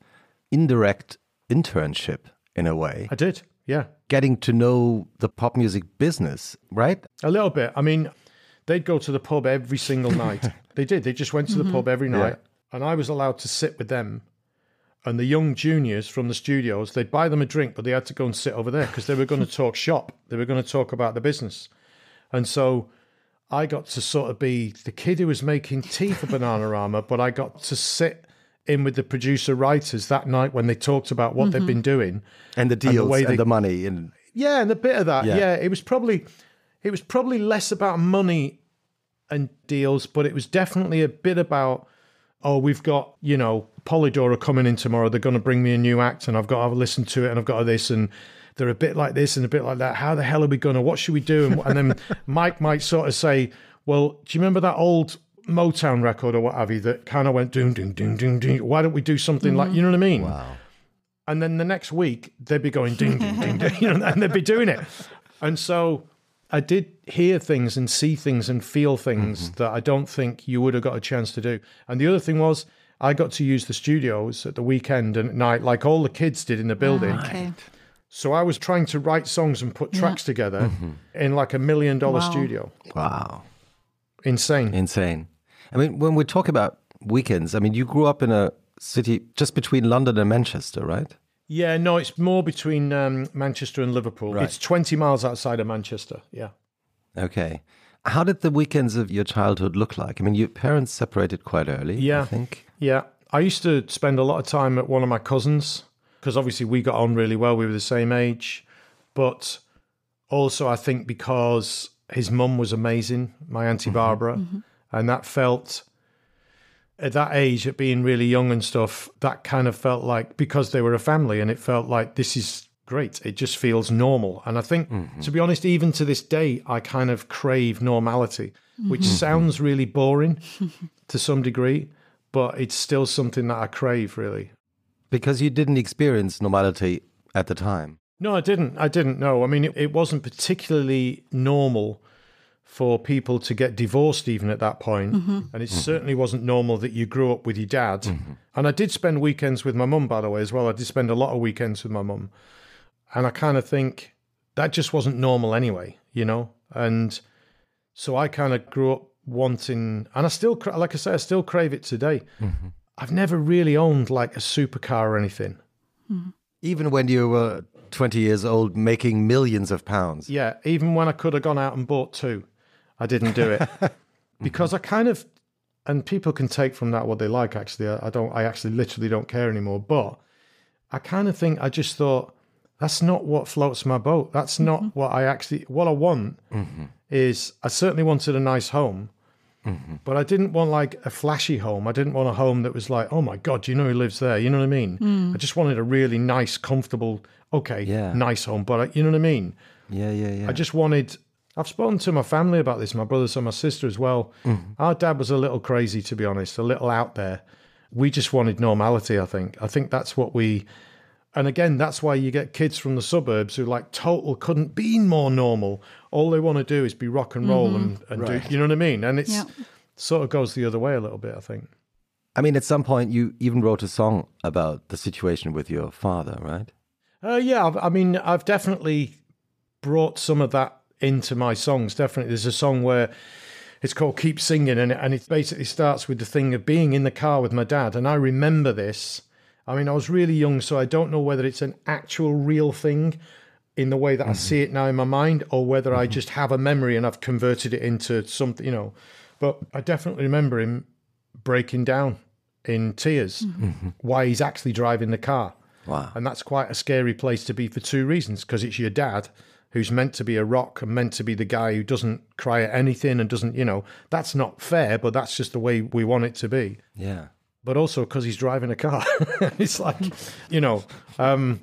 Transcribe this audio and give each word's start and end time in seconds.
indirect 0.53 1.17
internship 1.49 2.21
in 2.55 2.67
a 2.67 2.75
way, 2.75 3.09
I 3.11 3.15
did. 3.15 3.43
Yeah. 3.67 3.87
getting 4.09 4.37
to 4.39 4.53
know 4.53 5.09
the 5.19 5.29
pop 5.29 5.57
music 5.57 5.85
business, 5.99 6.57
right? 6.71 7.05
A 7.25 7.31
little 7.31 7.51
bit. 7.51 7.73
I 7.75 7.83
mean, 7.83 8.11
they'd 8.67 8.85
go 8.85 8.99
to 8.99 9.11
the 9.11 9.21
pub 9.21 9.47
every 9.47 9.79
single 9.79 10.11
night. 10.27 10.47
they 10.77 10.85
did. 10.85 11.03
They 11.03 11.13
just 11.13 11.33
went 11.33 11.49
to 11.49 11.59
the 11.59 11.65
mm-hmm. 11.65 11.73
pub 11.73 11.89
every 11.89 12.09
night. 12.09 12.37
And 12.73 12.85
I 12.85 12.95
was 12.95 13.09
allowed 13.09 13.39
to 13.39 13.49
sit 13.49 13.79
with 13.79 13.89
them. 13.89 14.23
And 15.05 15.19
the 15.19 15.25
young 15.25 15.55
juniors 15.55 16.09
from 16.09 16.29
the 16.29 16.35
studios, 16.35 16.93
they'd 16.93 17.11
buy 17.11 17.29
them 17.29 17.41
a 17.41 17.47
drink, 17.47 17.77
but 17.77 17.85
they 17.85 17.93
had 17.93 18.07
to 18.07 18.15
go 18.15 18.25
and 18.25 18.35
sit 18.35 18.55
over 18.55 18.73
there 18.73 18.87
because 18.87 19.07
they 19.07 19.15
were 19.15 19.25
going 19.25 19.41
to 19.47 19.51
talk 19.51 19.77
shop. 19.77 20.13
They 20.29 20.37
were 20.37 20.45
going 20.45 20.63
to 20.63 20.69
talk 20.69 20.93
about 20.93 21.15
the 21.15 21.21
business. 21.21 21.69
And 22.33 22.47
so 22.47 22.89
I 23.51 23.67
got 23.67 23.87
to 23.87 24.01
sort 24.01 24.31
of 24.31 24.39
be 24.39 24.75
the 24.85 24.93
kid 24.93 25.21
who 25.21 25.29
was 25.29 25.43
making 25.43 25.83
tea 25.83 26.13
for 26.13 26.27
Bananarama, 26.27 27.07
but 27.07 27.21
I 27.21 27.31
got 27.31 27.63
to 27.65 27.77
sit 27.77 28.26
in 28.67 28.85
with 28.85 28.97
the 28.97 29.03
producer 29.03 29.55
writers 29.55 30.09
that 30.09 30.27
night 30.27 30.53
when 30.53 30.67
they 30.67 30.75
talked 30.75 31.11
about 31.11 31.35
what 31.35 31.53
they've 31.53 31.61
mm-hmm. 31.61 31.67
been 31.67 31.83
doing. 31.83 32.23
And 32.57 32.71
the 32.71 32.77
deals 32.77 32.97
and 32.97 33.11
way 33.11 33.25
the, 33.25 33.37
they- 33.37 33.45
money 33.45 33.87
and 33.87 34.13
Yeah, 34.35 34.61
and 34.61 34.71
a 34.71 34.77
bit 34.77 34.97
of 34.97 35.07
that. 35.07 35.25
Yeah. 35.25 35.37
Yeah. 35.37 35.55
it 35.55 35.69
was 35.69 35.81
probably 35.81 36.27
it 36.83 36.91
was 36.91 37.01
probably 37.01 37.39
less 37.39 37.73
about 37.73 37.99
money 37.99 38.61
and 39.31 39.49
deals, 39.67 40.07
but 40.07 40.27
it 40.27 40.35
was 40.35 40.47
definitely 40.47 41.03
a 41.03 41.09
bit 41.09 41.39
about 41.39 41.89
oh, 42.43 42.59
we've 42.59 42.83
got 42.83 43.15
you 43.21 43.37
know 43.37 43.67
Polydora 43.85 44.39
coming 44.39 44.67
in 44.67 44.77
tomorrow. 44.77 45.09
They're 45.09 45.21
going 45.21 45.35
to 45.35 45.41
bring 45.41 45.63
me 45.63 45.75
a 45.75 45.79
new 45.79 46.01
act, 46.01 46.29
and 46.29 46.37
I've 46.37 46.47
got 46.47 46.69
to 46.69 46.75
listen 46.75 47.05
to 47.07 47.25
it, 47.25 47.31
and 47.31 47.39
I've 47.39 47.45
got 47.45 47.61
to 47.61 47.65
this, 47.65 47.91
and 47.91 48.09
they're 48.57 48.69
a 48.69 48.75
bit 48.75 48.97
like 48.97 49.15
this 49.15 49.37
and 49.37 49.45
a 49.45 49.49
bit 49.49 49.65
like 49.65 49.79
that. 49.79 49.97
How 49.97 50.15
the 50.15 50.23
hell 50.23 50.43
are 50.45 50.49
we 50.49 50.57
going 50.57 50.75
to? 50.75 50.81
What 50.81 50.99
should 50.99 51.15
we 51.15 51.21
do? 51.21 51.47
And, 51.47 51.61
and 51.67 51.77
then 51.77 51.99
Mike 52.27 52.61
might 52.61 52.83
sort 52.83 53.09
of 53.09 53.15
say, 53.15 53.51
well, 53.85 54.21
do 54.25 54.37
you 54.37 54.41
remember 54.41 54.61
that 54.61 54.77
old 54.77 55.19
Motown 55.49 56.03
record 56.03 56.35
or 56.35 56.41
what 56.41 56.55
have 56.55 56.71
you 56.71 56.81
that 56.81 57.07
kind 57.07 57.29
of 57.29 57.35
went 57.35 57.53
doom 57.53 57.73
doom 57.73 57.93
doom 57.93 58.17
doom 58.17 58.39
doom? 58.39 58.59
Why 58.67 58.83
don't 58.83 58.93
we 58.93 59.01
do 59.01 59.19
something 59.19 59.55
like 59.55 59.73
you 59.73 59.83
know 59.83 59.89
what 59.89 59.95
I 59.95 59.99
mean? 59.99 60.23
wow. 60.23 60.57
and 61.29 61.43
then 61.43 61.59
the 61.59 61.65
next 61.65 61.93
week 61.93 62.33
they'd 62.41 62.63
be 62.63 62.71
going 62.71 62.95
ding 62.95 63.19
ding 63.19 63.41
ding 63.41 63.59
ding, 63.59 63.77
you 63.81 63.93
know, 63.93 64.07
and 64.07 64.23
they'd 64.23 64.33
be 64.33 64.41
doing 64.41 64.69
it. 64.69 64.81
And 65.41 65.59
so 65.59 66.09
I 66.51 66.61
did 66.61 66.93
hear 67.07 67.39
things 67.39 67.77
and 67.77 67.91
see 67.91 68.15
things 68.15 68.49
and 68.49 68.65
feel 68.65 68.97
things 68.97 69.45
mm-hmm. 69.51 69.63
that 69.63 69.71
I 69.73 69.81
don't 69.81 70.09
think 70.09 70.47
you 70.47 70.61
would 70.61 70.75
have 70.75 70.83
got 70.83 70.97
a 70.97 71.01
chance 71.01 71.33
to 71.33 71.41
do. 71.41 71.61
And 71.89 72.01
the 72.01 72.07
other 72.07 72.21
thing 72.21 72.39
was 72.39 72.67
I 73.01 73.15
got 73.15 73.33
to 73.33 73.45
use 73.45 73.67
the 73.67 73.75
studios 73.75 74.47
at 74.47 74.55
the 74.55 74.63
weekend 74.63 75.17
and 75.17 75.29
at 75.29 75.35
night, 75.35 75.63
like 75.63 75.85
all 75.85 76.03
the 76.03 76.09
kids 76.09 76.45
did 76.45 76.61
in 76.61 76.69
the 76.69 76.75
ah, 76.75 76.79
building. 76.79 77.19
Okay. 77.19 77.53
So 78.09 78.33
I 78.33 78.43
was 78.43 78.57
trying 78.57 78.87
to 78.87 79.01
write 79.01 79.27
songs 79.27 79.61
and 79.63 79.75
put 79.75 79.93
tracks 79.93 80.23
together 80.23 80.63
mm-hmm. 80.63 80.93
in 81.15 81.35
like 81.35 81.53
a 81.53 81.59
million 81.59 81.99
dollar 81.99 82.21
Wow. 82.21 82.31
studio. 82.31 82.73
Wow. 82.95 83.43
Insane. 84.25 84.73
Insane. 84.73 85.29
I 85.77 85.79
mean, 85.79 85.99
when 85.99 86.15
we 86.15 86.25
talk 86.25 86.49
about 86.49 86.79
weekends, 87.03 87.55
I 87.55 87.59
mean, 87.59 87.75
you 87.75 87.85
grew 87.85 88.07
up 88.07 88.23
in 88.23 88.33
a 88.33 88.51
city 88.79 89.21
just 89.37 89.55
between 89.55 89.91
London 89.91 90.17
and 90.17 90.27
Manchester, 90.27 90.87
right? 90.87 91.15
Yeah, 91.49 91.77
no, 91.77 91.99
it's 91.99 92.17
more 92.17 92.43
between 92.43 92.95
um, 92.95 93.27
Manchester 93.35 93.83
and 93.83 93.93
Liverpool. 93.93 94.33
Right. 94.33 94.45
It's 94.45 94.57
20 94.57 94.97
miles 94.97 95.23
outside 95.23 95.61
of 95.61 95.67
Manchester. 95.67 96.23
Yeah. 96.33 96.49
Okay. 97.15 97.61
How 98.07 98.25
did 98.25 98.41
the 98.41 98.51
weekends 98.51 98.97
of 98.97 99.11
your 99.11 99.23
childhood 99.23 99.77
look 99.77 99.99
like? 99.99 100.19
I 100.19 100.25
mean, 100.25 100.35
your 100.35 100.49
parents 100.49 100.93
separated 100.93 101.45
quite 101.45 101.69
early, 101.69 101.97
yeah. 101.97 102.23
I 102.23 102.25
think. 102.25 102.67
Yeah. 102.79 103.03
I 103.33 103.41
used 103.41 103.63
to 103.65 103.85
spend 103.89 104.19
a 104.19 104.23
lot 104.23 104.39
of 104.39 104.47
time 104.47 104.79
at 104.79 104.89
one 104.89 105.03
of 105.03 105.11
my 105.11 105.19
cousins 105.19 105.83
because 106.21 106.39
obviously 106.39 106.65
we 106.65 106.81
got 106.81 106.95
on 106.95 107.15
really 107.15 107.37
well. 107.37 107.55
We 107.55 107.67
were 107.67 107.73
the 107.73 107.81
same 107.81 108.13
age. 108.13 108.65
But 109.13 109.59
also, 110.31 110.69
I 110.69 110.77
think 110.77 111.07
because 111.07 111.91
his 112.11 112.31
mum 112.31 112.57
was 112.57 112.73
amazing, 112.73 113.35
my 113.47 113.67
Auntie 113.67 113.91
Barbara, 113.91 114.41
and 114.93 115.09
that 115.09 115.27
felt 115.27 115.83
at 116.99 117.13
that 117.13 117.35
age, 117.35 117.67
at 117.67 117.77
being 117.77 118.03
really 118.03 118.27
young 118.27 118.51
and 118.51 118.65
stuff, 118.65 119.09
that 119.21 119.45
kind 119.45 119.69
of 119.69 119.77
felt 119.77 120.05
like 120.05 120.37
because 120.37 120.73
they 120.73 120.81
were 120.81 120.95
a 120.95 120.99
family 120.99 121.41
and 121.41 121.51
it 121.51 121.59
felt 121.59 121.89
like 121.89 122.15
this 122.15 122.37
is 122.37 122.69
great. 122.87 123.25
It 123.27 123.37
just 123.37 123.57
feels 123.57 123.91
normal. 123.91 124.43
And 124.47 124.57
I 124.57 124.63
think, 124.63 124.91
mm-hmm. 124.91 125.21
to 125.21 125.31
be 125.31 125.41
honest, 125.41 125.65
even 125.65 125.93
to 125.93 126.05
this 126.05 126.23
day, 126.23 126.63
I 126.67 126.81
kind 126.81 127.11
of 127.11 127.29
crave 127.29 127.83
normality, 127.83 128.53
mm-hmm. 128.81 128.89
which 128.89 129.03
mm-hmm. 129.03 129.15
sounds 129.15 129.61
really 129.61 129.85
boring 129.85 130.41
to 131.09 131.19
some 131.19 131.43
degree, 131.43 131.91
but 132.33 132.59
it's 132.59 132.75
still 132.75 133.07
something 133.07 133.49
that 133.49 133.59
I 133.59 133.67
crave, 133.67 134.17
really. 134.17 134.53
Because 135.11 135.43
you 135.43 135.51
didn't 135.51 135.77
experience 135.77 136.41
normality 136.41 137.03
at 137.35 137.47
the 137.47 137.55
time. 137.55 137.99
No, 138.19 138.35
I 138.35 138.41
didn't. 138.41 138.79
I 138.79 138.89
didn't 138.89 139.19
know. 139.19 139.45
I 139.45 139.47
mean, 139.47 139.65
it, 139.65 139.73
it 139.77 139.93
wasn't 139.93 140.23
particularly 140.23 141.25
normal 141.31 142.03
for 142.67 142.99
people 142.99 143.39
to 143.39 143.55
get 143.55 143.75
divorced 143.75 144.29
even 144.29 144.51
at 144.51 144.59
that 144.59 144.81
point. 144.81 145.15
Mm-hmm. 145.15 145.41
And 145.53 145.63
it 145.63 145.71
certainly 145.71 146.15
wasn't 146.15 146.43
normal 146.43 146.77
that 146.79 146.93
you 146.93 147.07
grew 147.07 147.33
up 147.33 147.47
with 147.47 147.57
your 147.57 147.67
dad. 147.67 148.03
Mm-hmm. 148.03 148.33
And 148.55 148.69
I 148.69 148.71
did 148.71 148.91
spend 148.91 149.21
weekends 149.23 149.65
with 149.65 149.75
my 149.75 149.87
mum, 149.87 150.09
by 150.09 150.21
the 150.21 150.29
way, 150.29 150.43
as 150.43 150.53
well. 150.53 150.69
I 150.69 150.73
did 150.73 150.87
spend 150.87 151.09
a 151.09 151.15
lot 151.15 151.33
of 151.33 151.41
weekends 151.41 151.83
with 151.85 151.93
my 151.93 152.03
mum. 152.03 152.31
And 153.15 153.27
I 153.27 153.31
kind 153.31 153.57
of 153.57 153.67
think 153.67 154.15
that 154.57 154.73
just 154.73 154.93
wasn't 154.93 155.17
normal 155.17 155.55
anyway, 155.55 155.97
you 156.13 156.25
know? 156.25 156.51
And 156.71 157.19
so 157.95 158.17
I 158.17 158.29
kind 158.29 158.53
of 158.53 158.69
grew 158.69 158.93
up 158.93 159.05
wanting, 159.25 160.07
and 160.15 160.27
I 160.27 160.29
still, 160.29 160.61
like 160.77 160.95
I 160.95 160.99
say, 160.99 161.15
I 161.15 161.17
still 161.17 161.43
crave 161.43 161.73
it 161.73 161.83
today. 161.83 162.23
Mm-hmm. 162.41 162.69
I've 162.99 163.13
never 163.13 163.39
really 163.39 163.77
owned 163.77 164.11
like 164.11 164.37
a 164.37 164.41
supercar 164.41 165.05
or 165.05 165.17
anything. 165.19 165.59
Even 166.63 166.91
when 166.91 167.09
you 167.09 167.29
were 167.29 167.65
20 167.91 168.19
years 168.19 168.45
old 168.45 168.77
making 168.77 169.27
millions 169.27 169.71
of 169.71 169.85
pounds. 169.85 170.29
Yeah, 170.29 170.55
even 170.65 170.95
when 170.95 171.09
I 171.09 171.13
could 171.13 171.33
have 171.33 171.43
gone 171.43 171.59
out 171.59 171.77
and 171.77 171.87
bought 171.87 172.13
two, 172.13 172.45
I 172.99 173.07
didn't 173.07 173.33
do 173.33 173.51
it 173.51 173.61
mm-hmm. 173.81 174.45
because 174.45 174.73
I 174.73 174.79
kind 174.79 175.09
of, 175.09 175.25
and 175.87 176.05
people 176.05 176.33
can 176.33 176.49
take 176.49 176.75
from 176.75 176.91
that 176.91 177.07
what 177.07 177.19
they 177.19 177.29
like. 177.29 177.57
Actually, 177.57 177.89
I 177.89 178.07
I 178.07 178.11
don't. 178.11 178.33
I 178.33 178.45
actually 178.45 178.75
literally 178.75 179.09
don't 179.09 179.29
care 179.29 179.51
anymore. 179.51 179.81
But 179.81 180.19
I 180.93 180.99
kind 180.99 181.29
of 181.29 181.37
think 181.37 181.61
I 181.61 181.69
just 181.69 181.97
thought 181.97 182.35
that's 182.81 183.03
not 183.03 183.25
what 183.25 183.49
floats 183.49 183.87
my 183.87 183.99
boat. 183.99 184.33
That's 184.33 184.59
not 184.59 184.81
mm-hmm. 184.81 184.99
what 184.99 185.13
I 185.13 185.25
actually. 185.25 185.65
What 185.69 185.89
I 185.89 185.93
want 185.93 186.39
mm-hmm. 186.53 186.85
is 187.11 187.53
I 187.63 187.69
certainly 187.69 188.03
wanted 188.03 188.35
a 188.35 188.41
nice 188.41 188.71
home. 188.71 189.11
But 190.05 190.17
I 190.17 190.23
didn't 190.23 190.53
want 190.53 190.71
like 190.71 191.05
a 191.05 191.11
flashy 191.11 191.59
home. 191.59 191.89
I 191.89 191.93
didn't 191.93 192.13
want 192.13 192.29
a 192.29 192.33
home 192.33 192.63
that 192.63 192.73
was 192.73 192.89
like, 192.89 193.13
oh 193.13 193.21
my 193.21 193.37
God, 193.37 193.67
you 193.67 193.75
know 193.75 193.89
who 193.89 193.95
lives 193.95 194.21
there? 194.21 194.39
You 194.39 194.49
know 194.49 194.59
what 194.59 194.65
I 194.65 194.69
mean? 194.69 194.99
Mm. 194.99 195.35
I 195.35 195.39
just 195.39 195.57
wanted 195.57 195.77
a 195.79 195.83
really 195.83 196.19
nice, 196.19 196.57
comfortable, 196.57 197.25
okay, 197.53 197.83
Yeah. 197.83 198.13
nice 198.13 198.45
home. 198.45 198.63
But 198.63 198.81
I, 198.81 198.91
you 198.95 199.03
know 199.03 199.11
what 199.11 199.17
I 199.17 199.21
mean? 199.21 199.55
Yeah, 199.91 200.11
yeah, 200.11 200.31
yeah. 200.31 200.49
I 200.49 200.53
just 200.53 200.73
wanted. 200.73 201.17
I've 201.57 201.69
spoken 201.69 201.99
to 201.99 202.13
my 202.13 202.23
family 202.23 202.59
about 202.59 202.79
this, 202.81 202.95
my 202.95 203.05
brothers 203.05 203.35
and 203.37 203.45
my 203.47 203.51
sister 203.51 203.87
as 203.87 203.99
well. 203.99 204.33
Our 204.79 204.95
dad 204.95 205.19
was 205.19 205.31
a 205.31 205.37
little 205.37 205.61
crazy, 205.61 206.03
to 206.03 206.17
be 206.17 206.25
honest, 206.25 206.59
a 206.59 206.63
little 206.63 206.91
out 206.91 207.15
there. 207.15 207.43
We 207.91 208.11
just 208.11 208.33
wanted 208.33 208.61
normality, 208.61 209.19
I 209.19 209.25
think. 209.27 209.57
I 209.63 209.67
think 209.67 209.91
that's 209.91 210.17
what 210.17 210.35
we. 210.35 210.67
And 211.35 211.47
again, 211.47 211.77
that's 211.79 212.03
why 212.03 212.15
you 212.15 212.31
get 212.31 212.53
kids 212.53 212.79
from 212.79 212.95
the 212.97 213.03
suburbs 213.03 213.57
who 213.57 213.65
like 213.65 213.91
total 213.93 214.35
couldn't 214.37 214.75
be 214.75 214.99
more 214.99 215.31
normal. 215.31 215.83
All 216.11 216.31
they 216.31 216.41
want 216.41 216.59
to 216.59 216.65
do 216.65 216.85
is 216.85 216.95
be 216.95 217.09
rock 217.09 217.37
and 217.37 217.49
roll 217.49 217.77
and, 217.77 217.99
and 218.09 218.27
do, 218.27 218.41
you 218.51 218.57
know 218.57 218.65
what 218.65 218.73
I 218.73 218.77
mean? 218.77 219.05
And 219.05 219.19
it's 219.19 219.31
Yeah. 219.31 219.45
sort 219.97 220.23
of 220.25 220.31
goes 220.31 220.55
the 220.55 220.65
other 220.65 220.79
way 220.79 220.95
a 220.95 221.01
little 221.01 221.19
bit, 221.19 221.35
I 221.37 221.41
think. 221.41 221.69
I 222.35 222.43
mean, 222.43 222.57
at 222.57 222.65
some 222.65 222.85
point, 222.85 223.11
you 223.13 223.35
even 223.39 223.61
wrote 223.63 223.83
a 223.83 223.89
song 223.89 224.27
about 224.45 224.89
the 224.89 224.97
situation 224.99 225.53
with 225.53 225.71
your 225.71 225.91
father, 225.91 226.39
right? 226.41 226.71
Uh, 227.23 227.37
yeah, 227.37 227.67
I've, 227.67 227.77
I 227.79 227.89
mean, 227.89 228.17
I've 228.17 228.45
definitely 228.45 229.15
brought 229.83 230.19
some 230.19 230.41
of 230.43 230.51
that 230.53 230.76
into 231.01 231.35
my 231.35 231.55
songs. 231.55 231.95
Definitely, 231.95 232.31
there's 232.31 232.47
a 232.47 232.53
song 232.53 232.83
where 232.83 233.11
it's 233.83 233.95
called 233.95 234.19
"Keep 234.19 234.41
Singing," 234.41 234.79
and 234.79 234.93
and 234.93 235.15
it 235.15 235.29
basically 235.29 235.65
starts 235.65 236.09
with 236.09 236.19
the 236.19 236.27
thing 236.27 236.55
of 236.55 236.67
being 236.67 236.93
in 236.93 237.05
the 237.05 237.11
car 237.11 237.41
with 237.41 237.53
my 237.53 237.65
dad. 237.65 237.95
And 237.97 238.07
I 238.09 238.15
remember 238.15 238.73
this. 238.73 239.23
I 239.67 239.75
mean, 239.75 239.89
I 239.89 239.93
was 239.93 240.09
really 240.09 240.35
young, 240.35 240.61
so 240.61 240.79
I 240.79 240.85
don't 240.85 241.11
know 241.11 241.21
whether 241.21 241.45
it's 241.45 241.63
an 241.63 241.75
actual 241.87 242.35
real 242.35 242.73
thing 242.73 243.19
in 243.77 243.91
the 243.91 243.97
way 243.97 244.17
that 244.17 244.27
I 244.27 244.31
mm-hmm. 244.31 244.39
see 244.39 244.63
it 244.63 244.73
now 244.73 244.87
in 244.87 244.97
my 244.97 245.05
mind, 245.05 245.45
or 245.51 245.67
whether 245.67 245.95
I 245.95 246.05
mm-hmm. 246.05 246.13
just 246.13 246.31
have 246.31 246.53
a 246.53 246.59
memory 246.59 246.97
and 246.97 247.07
I've 247.07 247.21
converted 247.21 247.75
it 247.75 247.83
into 247.83 248.27
something, 248.27 248.65
you 248.65 248.73
know. 248.73 248.93
But 249.39 249.59
I 249.75 249.81
definitely 249.81 250.23
remember 250.23 250.61
him 250.61 250.87
breaking 251.45 251.85
down 251.85 252.19
in 252.65 252.95
tears 252.95 253.43
mm-hmm. 253.43 253.91
why 253.99 254.27
he's 254.27 254.41
actually 254.41 254.73
driving 254.73 255.11
the 255.11 255.19
car. 255.19 255.55
Wow. 255.87 256.11
And 256.15 256.27
that's 256.27 256.43
quite 256.43 256.71
a 256.71 256.75
scary 256.75 257.15
place 257.15 257.45
to 257.45 257.55
be 257.55 257.69
for 257.69 257.81
two 257.81 258.07
reasons 258.07 258.45
because 258.45 258.65
it's 258.65 258.79
your 258.79 258.91
dad 258.91 259.29
who's 259.71 259.91
meant 259.91 260.15
to 260.15 260.25
be 260.25 260.37
a 260.37 260.45
rock 260.45 260.83
and 260.83 260.93
meant 260.93 261.13
to 261.15 261.25
be 261.25 261.35
the 261.35 261.45
guy 261.45 261.75
who 261.75 261.83
doesn't 261.83 262.23
cry 262.37 262.63
at 262.63 262.75
anything 262.75 263.21
and 263.21 263.29
doesn't, 263.29 263.55
you 263.55 263.65
know, 263.65 263.85
that's 264.11 264.35
not 264.35 264.61
fair, 264.61 264.99
but 264.99 265.13
that's 265.13 265.37
just 265.37 265.53
the 265.53 265.59
way 265.59 265.83
we 265.83 266.05
want 266.05 266.25
it 266.25 266.35
to 266.37 266.49
be. 266.49 266.79
Yeah. 266.95 267.29
But 267.65 267.77
also 267.77 268.03
because 268.03 268.25
he's 268.25 268.37
driving 268.37 268.71
a 268.71 268.77
car. 268.77 269.05
it's 269.59 269.81
like, 269.81 269.97
you 270.49 270.61
know, 270.61 270.85
um, 271.19 271.61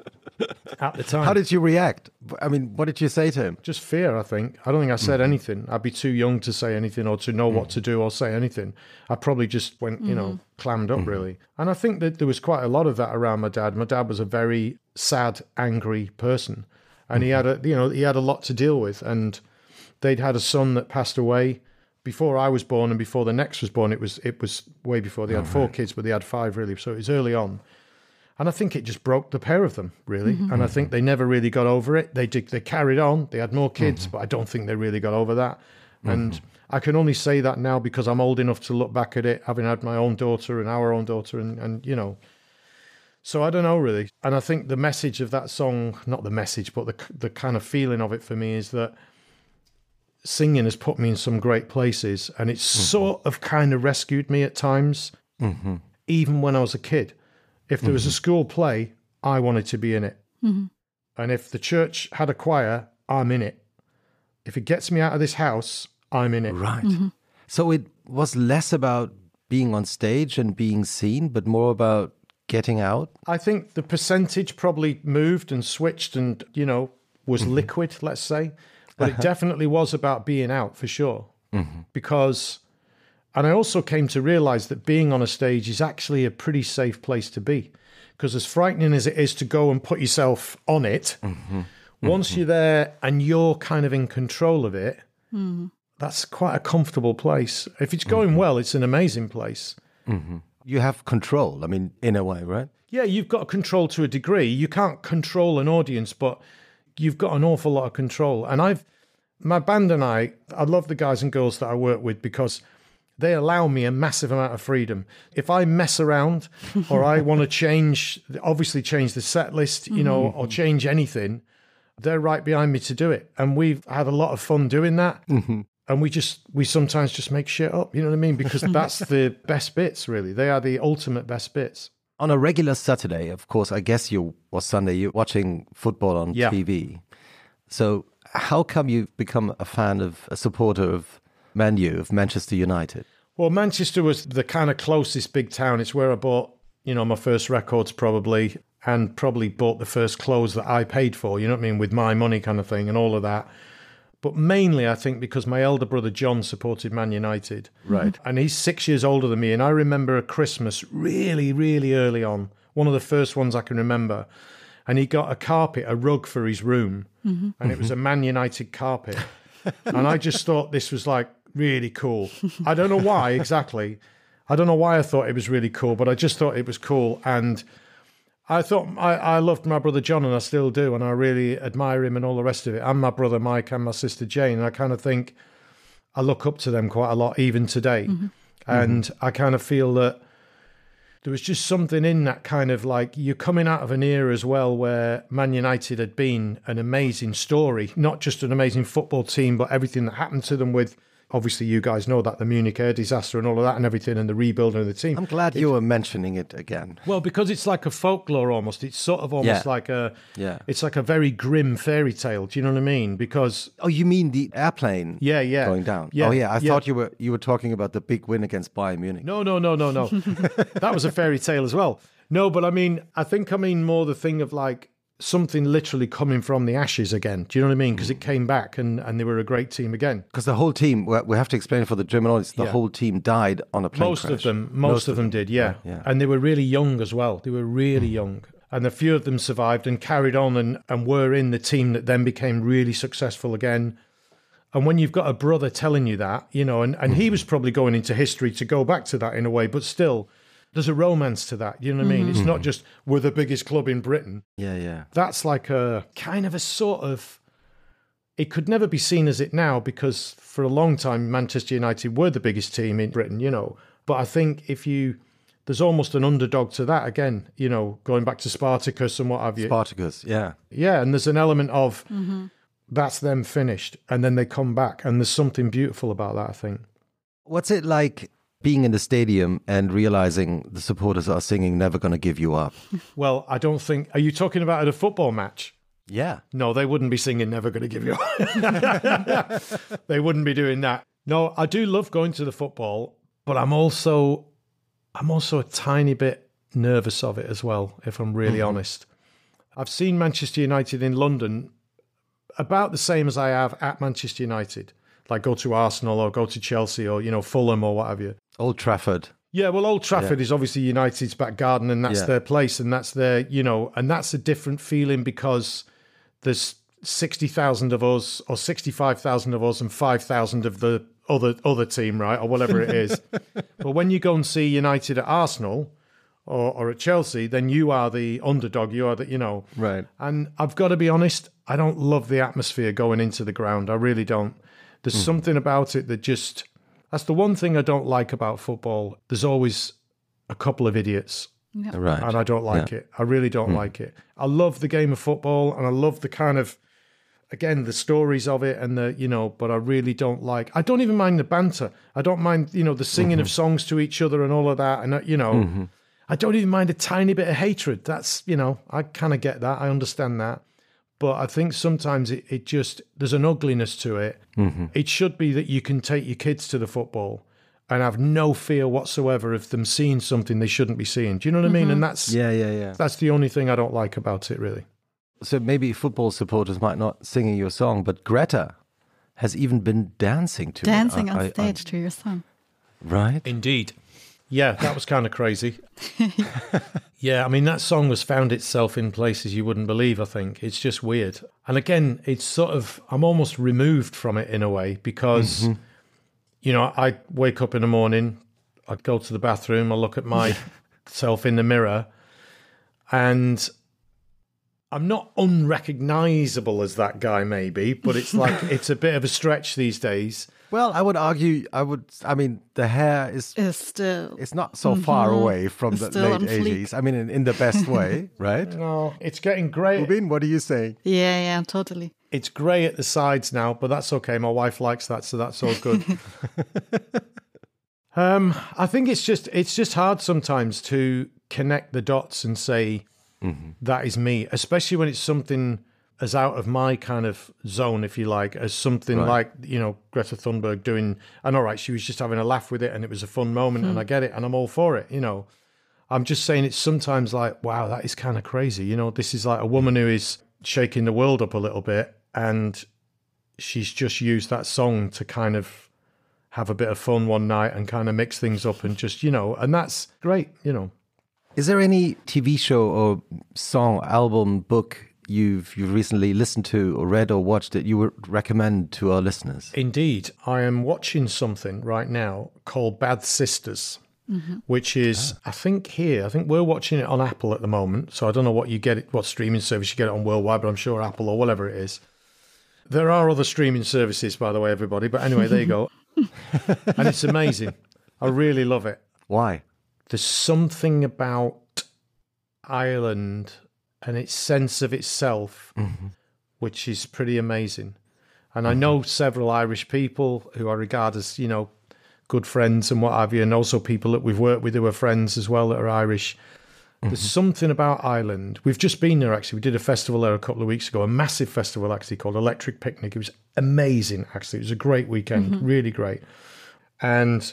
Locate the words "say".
3.09-3.31, 6.53-6.75, 8.11-8.33, 37.13-37.41, 78.21-78.51, 432.57-433.05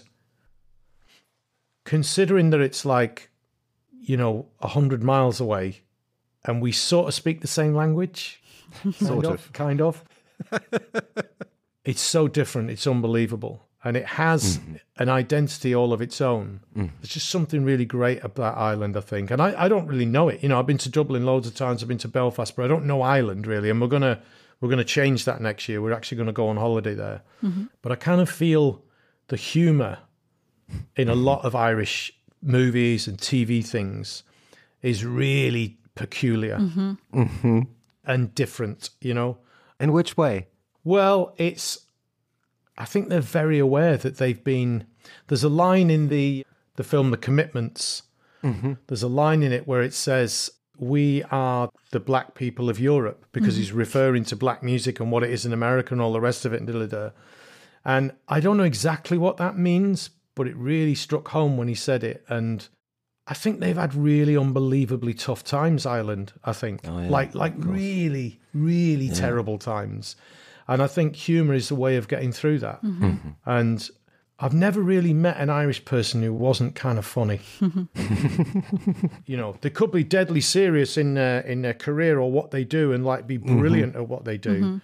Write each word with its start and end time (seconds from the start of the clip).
considering 1.91 2.51
that 2.51 2.61
it's 2.61 2.85
like, 2.85 3.31
you 4.01 4.17
know, 4.17 4.47
a 4.61 4.69
hundred 4.69 5.03
miles 5.03 5.41
away, 5.41 5.81
and 6.45 6.63
we 6.63 6.71
sort 6.71 7.09
of 7.09 7.15
speak 7.15 7.41
the 7.41 7.49
same 7.49 7.75
language, 7.75 8.41
sort 8.93 9.27
of, 9.27 9.53
kind 9.53 9.81
of. 9.81 10.05
it's 11.85 12.01
so 12.01 12.29
different. 12.29 12.71
It's 12.71 12.87
unbelievable, 12.87 13.67
and 13.83 13.97
it 13.97 14.07
has 14.07 14.59
mm-hmm. 14.59 14.77
an 14.99 15.09
identity 15.09 15.75
all 15.75 15.93
of 15.93 16.01
its 16.01 16.21
own. 16.21 16.61
Mm. 16.77 16.93
There's 17.01 17.13
just 17.15 17.29
something 17.29 17.65
really 17.65 17.87
great 17.87 18.23
about 18.23 18.57
Ireland, 18.57 18.97
I 18.97 19.01
think, 19.01 19.33
and 19.33 19.43
I, 19.43 19.65
I 19.65 19.69
don't 19.69 19.89
really 19.89 20.07
know 20.07 20.29
it. 20.29 20.45
You 20.45 20.49
know, 20.49 20.61
I've 20.61 20.69
been 20.69 20.79
to 20.79 20.89
Dublin 20.89 21.27
loads 21.27 21.49
of 21.49 21.57
times. 21.57 21.83
I've 21.83 21.89
been 21.89 21.99
to 21.99 22.09
Belfast, 22.09 22.55
but 22.55 22.65
I 22.65 22.69
don't 22.69 22.87
know 22.87 23.03
Ireland 23.03 23.49
really, 23.49 23.69
and 23.69 23.81
we're 23.81 23.89
gonna 23.89 24.23
we're 24.61 24.71
gonna 24.71 24.85
change 24.85 25.25
that 25.25 25.41
next 25.41 25.69
year. 25.69 25.83
We're 25.83 25.93
actually 25.93 26.19
gonna 26.19 26.33
go 26.33 26.51
on 26.51 26.57
holiday 26.57 26.95
there, 26.95 27.23
mm-hmm. 27.43 27.65
but 27.83 27.91
I 27.91 27.97
kind 27.97 28.21
of 28.21 28.31
feel 28.31 28.85
the 29.27 29.37
humour 29.37 29.99
in 30.97 31.09
a 31.09 31.15
lot 31.15 31.45
of 31.45 31.55
Irish 31.55 32.13
movies 32.43 33.07
and 33.07 33.19
TV 33.19 33.65
things 33.65 34.23
is 34.83 35.05
really 35.05 35.79
peculiar 35.95 36.59
mm-hmm. 36.59 37.61
and 38.05 38.35
different, 38.35 38.91
you 39.01 39.15
know? 39.15 39.39
In 39.79 39.93
which 39.93 40.17
way? 40.17 40.49
Well, 40.85 41.35
it's, 41.37 41.87
I 42.79 42.85
think 42.85 43.09
they're 43.09 43.21
very 43.21 43.59
aware 43.59 43.97
that 43.97 44.17
they've 44.17 44.43
been, 44.43 44.87
there's 45.29 45.45
a 45.45 45.49
line 45.49 45.91
in 45.91 46.09
the, 46.09 46.47
the 46.77 46.85
film 46.85 47.11
The 47.11 47.17
Commitments, 47.17 48.05
mm-hmm. 48.43 48.75
there's 48.87 49.03
a 49.03 49.09
line 49.09 49.43
in 49.43 49.53
it 49.53 49.67
where 49.67 49.83
it 49.83 49.95
says, 49.95 50.51
we 50.79 51.23
are 51.25 51.71
the 51.91 52.01
black 52.01 52.35
people 52.35 52.71
of 52.71 52.81
Europe 52.81 53.27
because 53.33 53.55
mm-hmm. 53.55 53.61
he's 53.61 53.73
referring 53.73 54.25
to 54.25 54.37
black 54.37 54.63
music 54.63 54.99
and 54.99 55.13
what 55.13 55.23
it 55.23 55.31
is 55.31 55.45
in 55.45 55.53
America 55.53 55.93
and 55.93 56.01
all 56.01 56.13
the 56.13 56.21
rest 56.21 56.47
of 56.47 56.55
it. 56.55 56.63
And, 56.63 57.13
and 57.85 58.13
I 58.29 58.41
don't 58.41 58.57
know 58.57 58.65
exactly 58.65 59.19
what 59.19 59.37
that 59.37 59.59
means, 59.59 60.09
but 60.41 60.49
it 60.49 60.57
really 60.57 60.95
struck 60.95 61.29
home 61.29 61.59
when 61.59 61.69
he 61.69 61.75
said 61.75 62.03
it. 62.03 62.25
And 62.27 62.67
I 63.27 63.35
think 63.35 63.61
they've 63.61 63.77
had 63.77 63.95
really 63.95 64.39
unbelievably 64.39 65.13
tough 65.13 65.45
times, 65.45 65.85
Ireland. 65.85 66.33
I 66.43 66.55
think, 66.55 66.81
oh, 66.89 66.93
like 67.11 67.35
like 67.35 67.53
really, 67.59 68.41
really 68.55 69.11
terrible 69.11 69.59
times. 69.59 70.17
And 70.67 70.81
I 70.81 70.87
think 70.87 71.15
humour 71.15 71.53
is 71.53 71.71
a 71.71 71.75
way 71.75 71.97
of 71.97 72.09
getting 72.09 72.33
through 72.33 72.61
that. 72.61 72.83
Mm-hmm. 72.83 73.05
Mm-hmm. 73.05 73.29
And 73.45 73.91
I've 74.39 74.55
never 74.55 74.81
really 74.81 75.13
met 75.13 75.37
an 75.37 75.51
Irish 75.51 75.85
person 75.85 76.23
who 76.23 76.33
wasn't 76.33 76.75
kind 76.75 76.97
of 76.99 77.05
funny. 77.05 77.43
you 79.27 79.37
know, 79.37 79.59
they 79.61 79.69
could 79.69 79.93
be 79.93 80.05
deadly 80.05 80.41
serious 80.41 80.97
in 80.97 81.13
their, 81.13 81.41
in 81.41 81.61
their 81.61 81.75
career 81.75 82.19
or 82.19 82.33
what 82.33 82.51
they 82.51 82.65
do, 82.65 82.95
and 82.95 83.05
like 83.05 83.27
be 83.27 83.37
mm-hmm. 83.37 83.59
brilliant 83.59 83.95
at 83.95 84.09
what 84.09 84.25
they 84.25 84.39
do, 84.39 84.81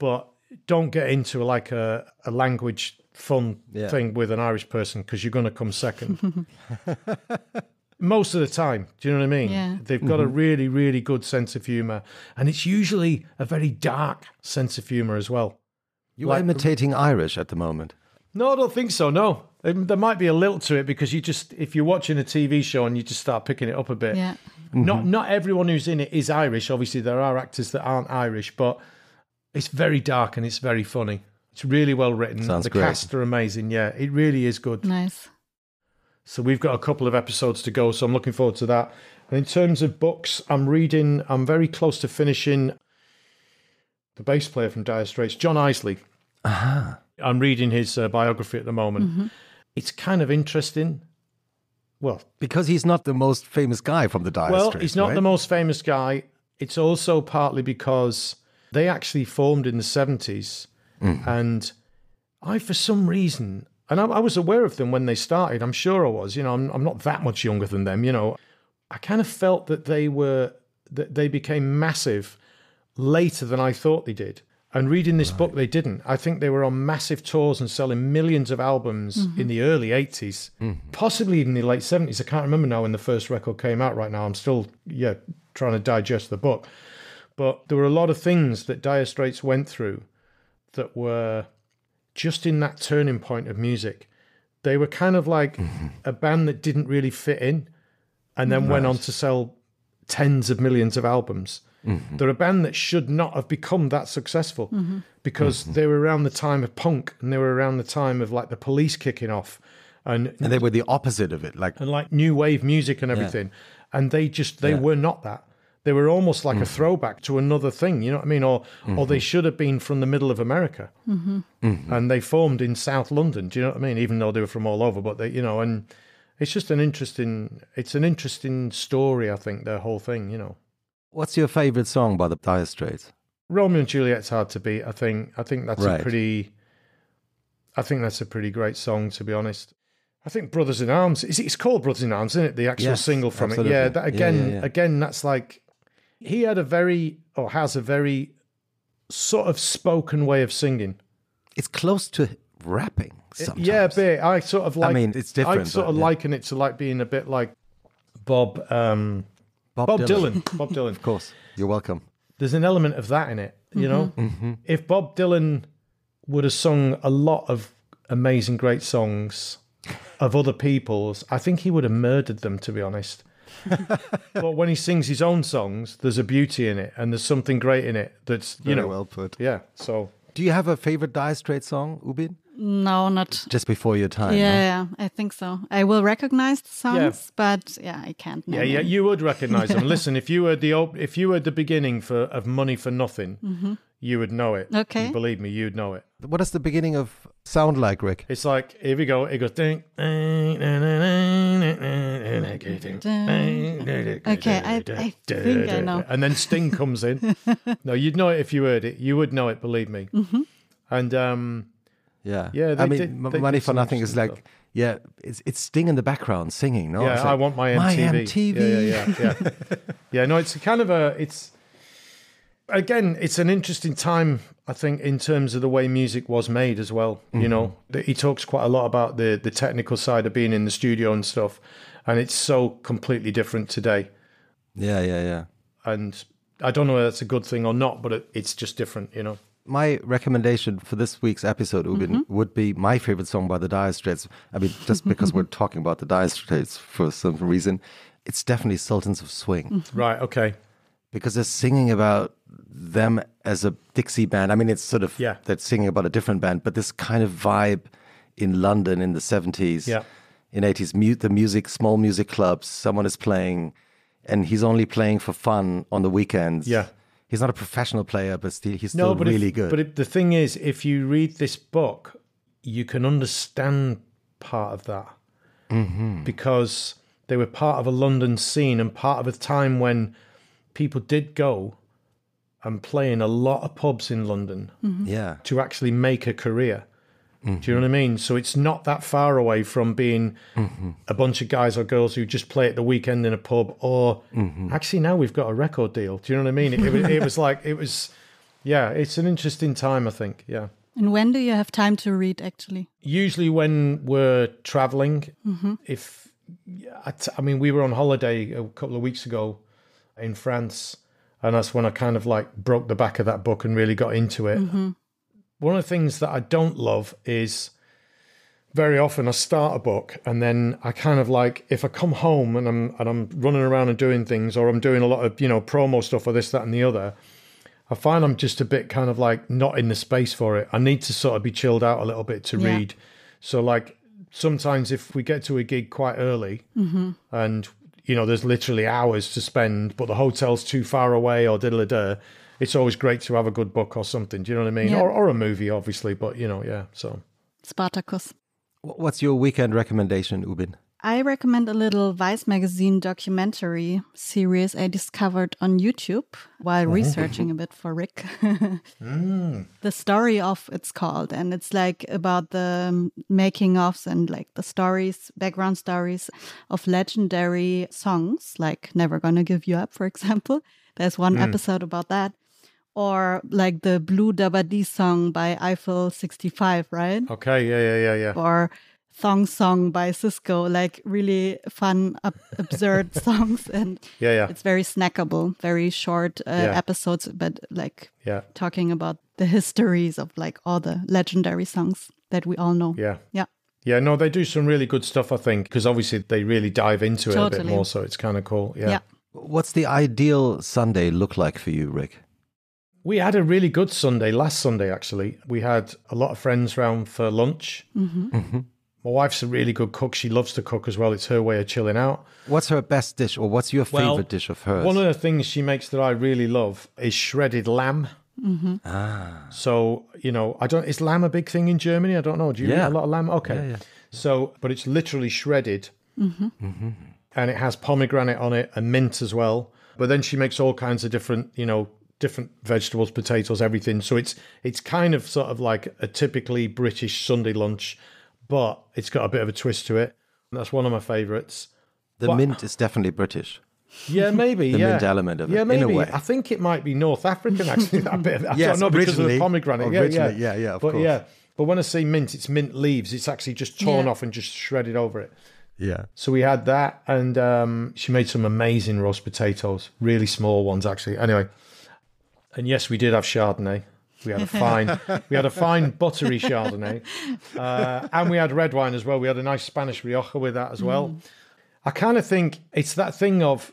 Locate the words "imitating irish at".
16.38-17.48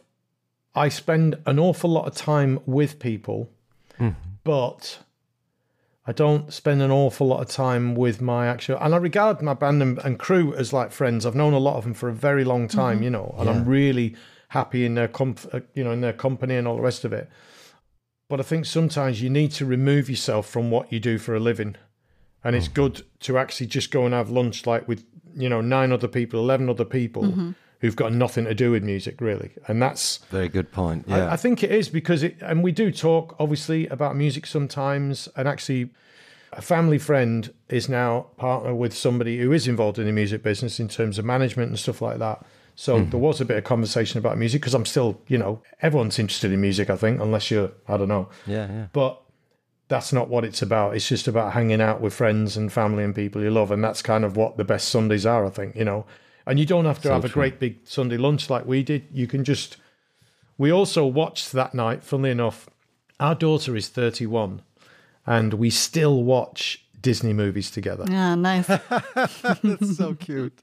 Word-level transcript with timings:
I 0.76 0.89
spend 0.89 1.38
an 1.45 1.60
awful 1.60 1.89
lot 1.89 2.08
of 2.08 2.16
time 2.16 2.60
with 2.66 2.99
people, 2.99 3.49
but 4.43 4.99
I 6.08 6.12
don't 6.14 6.52
spend 6.52 6.82
an 6.82 6.91
awful 6.91 7.28
lot 7.28 7.41
of 7.41 7.47
time 7.47 7.95
with 7.95 8.22
my 8.22 8.47
actual. 8.47 8.78
And 8.82 8.93
I 8.93 8.97
regard 8.97 9.41
my 9.41 9.54
band 9.54 9.82
and, 9.82 9.99
and 9.99 10.18
crew 10.18 10.54
as 10.56 10.74
like 10.74 10.91
friends. 10.91 11.26
I've 11.26 11.36
known 11.36 11.54
a 11.54 11.60
lot 11.60 11.76
of 11.78 11.84
them 11.84 11.93
for 11.93 12.10
a 12.10 12.14
very 12.14 12.43
long 12.43 12.68
time, 12.68 13.04
you 13.04 13.10
know, 13.10 13.36
and 13.38 13.49
I'm 13.49 13.66
really 13.66 14.16
happy 14.49 14.84
in 14.84 14.95
their 14.95 15.08
comf- 15.08 15.54
uh, 15.54 15.62
you 15.74 15.84
know, 15.84 15.91
in 15.91 16.02
their 16.02 16.14
company 16.14 16.56
and 16.56 16.68
all 16.68 16.76
the 16.76 16.82
rest 16.82 17.06
of 17.06 17.14
it. 17.14 17.30
But 18.32 18.39
I 18.39 18.43
think 18.43 18.65
sometimes 18.65 19.21
you 19.21 19.29
need 19.29 19.51
to 19.51 19.65
remove 19.65 20.09
yourself 20.09 20.47
from 20.47 20.71
what 20.71 20.89
you 20.89 21.01
do 21.01 21.17
for 21.17 21.36
a 21.36 21.39
living. 21.41 21.75
And 22.45 22.55
it's 22.55 22.67
hmm. 22.67 22.73
good 22.75 23.05
to 23.19 23.38
actually 23.38 23.67
just 23.67 23.91
go 23.91 24.05
and 24.05 24.13
have 24.13 24.29
lunch 24.29 24.65
like 24.65 24.88
with, 24.88 25.03
you 25.36 25.49
know, 25.49 25.59
nine 25.59 25.91
other 25.91 26.07
people, 26.07 26.39
11 26.39 26.69
other 26.69 26.86
people 26.86 27.23
mm-hmm. 27.23 27.51
who've 27.82 27.97
got 27.97 28.13
nothing 28.13 28.45
to 28.45 28.55
do 28.55 28.71
with 28.71 28.84
music, 28.84 29.19
really. 29.19 29.51
And 29.67 29.82
that's, 29.82 30.19
Very 30.29 30.47
good 30.47 30.71
point. 30.71 31.07
I- 31.09 31.17
Yeah. 31.17 31.34
I, 31.34 31.36
think 31.36 31.61
it 31.61 31.71
is 31.71 31.89
because 31.89 32.23
it, 32.23 32.38
and 32.39 32.63
we 32.63 32.71
do 32.71 32.89
talk 32.89 33.36
obviously 33.38 33.86
about 33.88 34.15
music 34.15 34.45
sometimes. 34.45 35.27
And 35.36 35.45
actually, 35.45 35.89
a 36.53 36.61
family 36.61 36.99
friend 36.99 37.53
is 37.67 37.89
now 37.89 38.27
partner 38.38 38.73
with 38.73 38.95
somebody 38.95 39.39
who 39.39 39.51
is 39.51 39.67
involved 39.67 39.99
in 39.99 40.05
the 40.05 40.13
music 40.13 40.41
business 40.41 40.79
in 40.79 40.88
terms 40.88 41.19
of 41.19 41.25
management 41.25 41.67
and 41.67 41.77
stuff 41.77 42.01
like 42.01 42.19
that. 42.19 42.45
So 42.82 42.97
hmm. 42.97 43.11
there 43.11 43.19
was 43.19 43.39
a 43.39 43.45
bit 43.45 43.57
of 43.57 43.63
conversation 43.63 44.17
about 44.17 44.39
music 44.39 44.59
because 44.59 44.73
I'm 44.73 44.88
still, 44.88 45.21
you 45.27 45.38
know, 45.38 45.61
everyone's 45.84 46.17
interested 46.17 46.51
in 46.51 46.61
music, 46.61 46.89
I 46.89 46.95
think, 46.95 47.21
unless 47.21 47.51
you're, 47.51 47.69
I 47.88 47.95
don't 47.95 48.07
know. 48.07 48.27
yeah, 48.47 48.67
yeah. 48.67 48.88
But 48.91 49.21
that's 49.88 50.11
not 50.11 50.29
what 50.29 50.43
it's 50.43 50.63
about. 50.63 50.95
It's 50.95 51.07
just 51.07 51.27
about 51.27 51.53
hanging 51.53 51.79
out 51.79 52.01
with 52.01 52.11
friends 52.11 52.57
and 52.57 52.73
family 52.73 53.03
and 53.03 53.13
people 53.13 53.43
you 53.43 53.51
love. 53.51 53.69
And 53.69 53.84
that's 53.84 54.01
kind 54.01 54.25
of 54.25 54.36
what 54.36 54.57
the 54.57 54.63
best 54.63 54.88
Sundays 54.89 55.27
are, 55.27 55.45
I 55.45 55.51
think, 55.51 55.75
you 55.75 55.86
know. 55.86 56.07
And 56.47 56.59
you 56.59 56.65
don't 56.65 56.86
have 56.86 56.99
to 57.03 57.11
have 57.11 57.23
a 57.23 57.29
great 57.29 57.59
big 57.59 57.82
Sunday 57.84 58.17
lunch 58.17 58.49
like 58.49 58.65
we 58.65 58.82
did. 58.82 59.05
You 59.13 59.27
can 59.27 59.43
just. 59.43 59.77
We 60.57 60.71
also 60.71 61.05
watched 61.05 61.51
that 61.51 61.75
night, 61.75 62.03
funnily 62.03 62.32
enough, 62.32 62.67
our 63.19 63.36
daughter 63.36 63.75
is 63.75 63.89
31 63.89 64.63
and 65.27 65.53
we 65.53 65.69
still 65.69 66.23
watch 66.23 66.84
Disney 66.99 67.34
movies 67.34 67.69
together. 67.69 68.05
Yeah, 68.09 68.34
nice. 68.34 68.65
That's 69.61 69.97
so 69.97 70.15
cute. 70.15 70.59